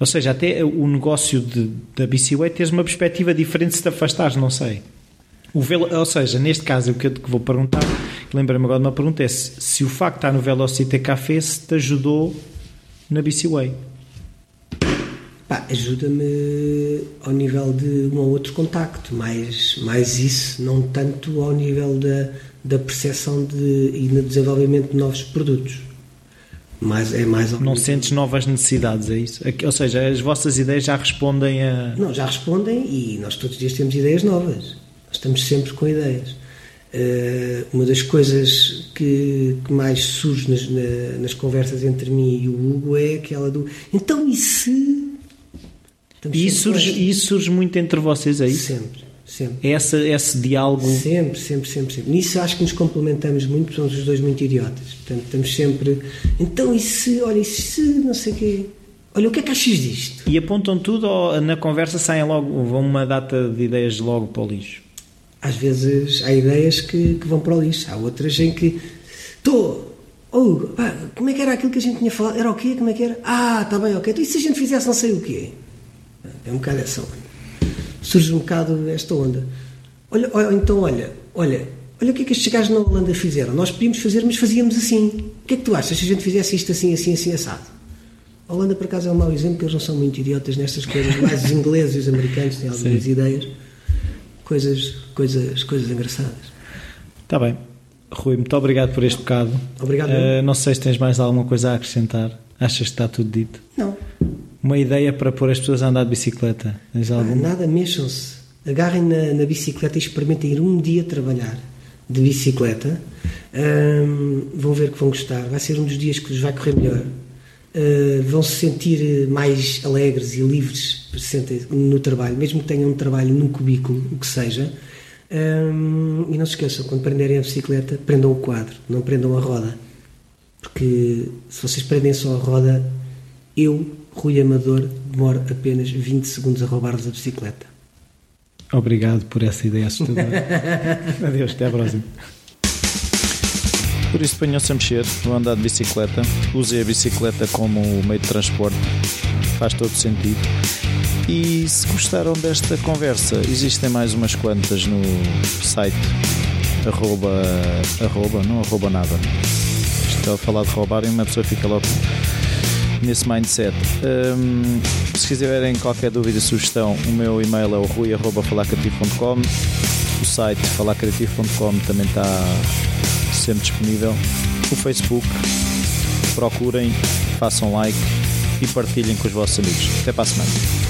[0.00, 4.36] ou seja, até o negócio de, da BCUA teres uma perspectiva diferente se te afastares,
[4.36, 4.82] não sei.
[5.54, 7.82] O velo, ou seja, neste caso, o que eu te vou perguntar,
[8.34, 11.40] lembra-me agora de uma pergunta: é se, se o facto de estar no Velocity Café
[11.40, 12.34] se te ajudou
[13.08, 13.70] na BCUA.
[15.48, 21.52] Pá, ajuda-me ao nível de um ou outro contacto, mais, mais isso, não tanto ao
[21.52, 22.30] nível da,
[22.64, 23.54] da percepção de,
[23.94, 25.78] e no desenvolvimento de novos produtos.
[26.80, 29.42] Mas é mais Não nível- sentes novas necessidades, é isso?
[29.64, 31.94] Ou seja, as vossas ideias já respondem a.
[31.96, 34.76] Não, já respondem e nós todos os dias temos ideias novas.
[35.06, 36.34] Nós estamos sempre com ideias.
[36.92, 42.48] Eh, uma das coisas que, que mais surge nas, na- nas conversas entre mim e
[42.48, 45.05] o Hugo é aquela do então e se.
[46.32, 48.66] E isso surge, isso surge muito entre vocês, é isso?
[48.66, 49.70] Sempre, sempre.
[49.70, 50.86] Essa, esse diálogo.
[50.86, 52.10] Sempre, sempre, sempre, sempre.
[52.10, 54.94] Nisso acho que nos complementamos muito, somos os dois muito idiotas.
[54.94, 55.98] Portanto, estamos sempre.
[56.38, 58.66] Então, e se, olha, e se não sei o quê?
[59.16, 60.28] Olha, o que é que achas disto?
[60.28, 64.42] E apontam tudo ou na conversa saem logo, vão uma data de ideias logo para
[64.42, 64.82] o lixo?
[65.40, 68.78] Às vezes há ideias que, que vão para o lixo, há outras em que.
[69.38, 69.96] Estou.
[70.30, 72.38] Oh, pá, como é que era aquilo que a gente tinha falado?
[72.38, 72.74] Era o quê?
[72.76, 73.18] Como é que era?
[73.24, 74.12] Ah, está bem, ok.
[74.12, 75.52] Então, e se a gente fizesse não sei o quê?
[76.44, 77.26] É um bocado essa onda.
[78.02, 79.46] Surge um bocado esta onda.
[80.10, 81.68] Olha, olha então, olha, olha,
[82.00, 83.52] olha o que é que estes gajos na Holanda fizeram.
[83.54, 85.32] Nós podíamos fazer, mas fazíamos assim.
[85.42, 87.64] O que é que tu achas se a gente fizesse isto assim, assim, assim, assado?
[88.48, 90.86] A Holanda, por acaso, é um mau exemplo, porque eles não são muito idiotas nestas
[90.86, 91.16] coisas.
[91.20, 93.10] Mais os ingleses e os americanos têm algumas Sim.
[93.10, 93.48] ideias.
[94.44, 96.54] Coisas, coisas, coisas engraçadas.
[97.24, 97.58] Está bem.
[98.12, 99.50] Rui, muito obrigado por este bocado.
[99.82, 100.10] Obrigado.
[100.10, 102.38] Uh, não sei se tens mais alguma coisa a acrescentar.
[102.58, 103.60] Achas que está tudo dito?
[103.76, 103.96] Não.
[104.66, 106.74] Uma ideia para pôr as pessoas a andar de bicicleta?
[106.92, 108.34] Ah, nada, mexam-se.
[108.66, 111.56] Agarrem na, na, bicicleta e experimentem ir um dia trabalhar
[112.10, 113.00] de bicicleta.
[113.54, 115.42] Um, vão ver que vão gostar.
[115.42, 116.98] Vai ser um dos dias que vos vai correr melhor.
[116.98, 121.10] Uh, vão se sentir mais alegres e livres
[121.70, 124.72] no trabalho, mesmo que tenham um trabalho num cubículo, o que seja.
[125.30, 129.40] Um, e não se esqueçam, quando prenderem a bicicleta, prendam o quadro, não prendam a
[129.40, 129.78] roda.
[130.60, 132.84] Porque se vocês prendem só a roda,
[133.56, 137.66] eu, Rui Amador, demoro apenas 20 segundos a roubar-vos a bicicleta.
[138.72, 140.28] Obrigado por essa ideia assustadora.
[141.24, 142.02] Adeus, até à próxima.
[144.10, 146.22] Por isso ponham-se a mexer, vão andar de bicicleta,
[146.54, 148.76] usem a bicicleta como meio de transporte,
[149.58, 150.40] faz todo sentido.
[151.28, 155.02] E se gostaram desta conversa, existem mais umas quantas no
[155.62, 155.94] site
[156.86, 157.42] arroba,
[158.00, 159.14] arroba não arroba nada.
[160.08, 161.86] Estou a falar de roubar e uma pessoa fica logo
[163.02, 163.74] nesse mindset.
[164.04, 164.80] Um,
[165.16, 169.40] se quiserem qualquer dúvida, sugestão, o meu e-mail é o rui.falacreativo.com
[170.20, 172.24] o site falacreativo.com também está
[173.32, 174.14] sempre disponível.
[174.70, 175.26] O Facebook,
[176.34, 176.90] procurem,
[177.38, 177.98] façam like
[178.60, 179.88] e partilhem com os vossos amigos.
[180.02, 180.85] Até para a semana.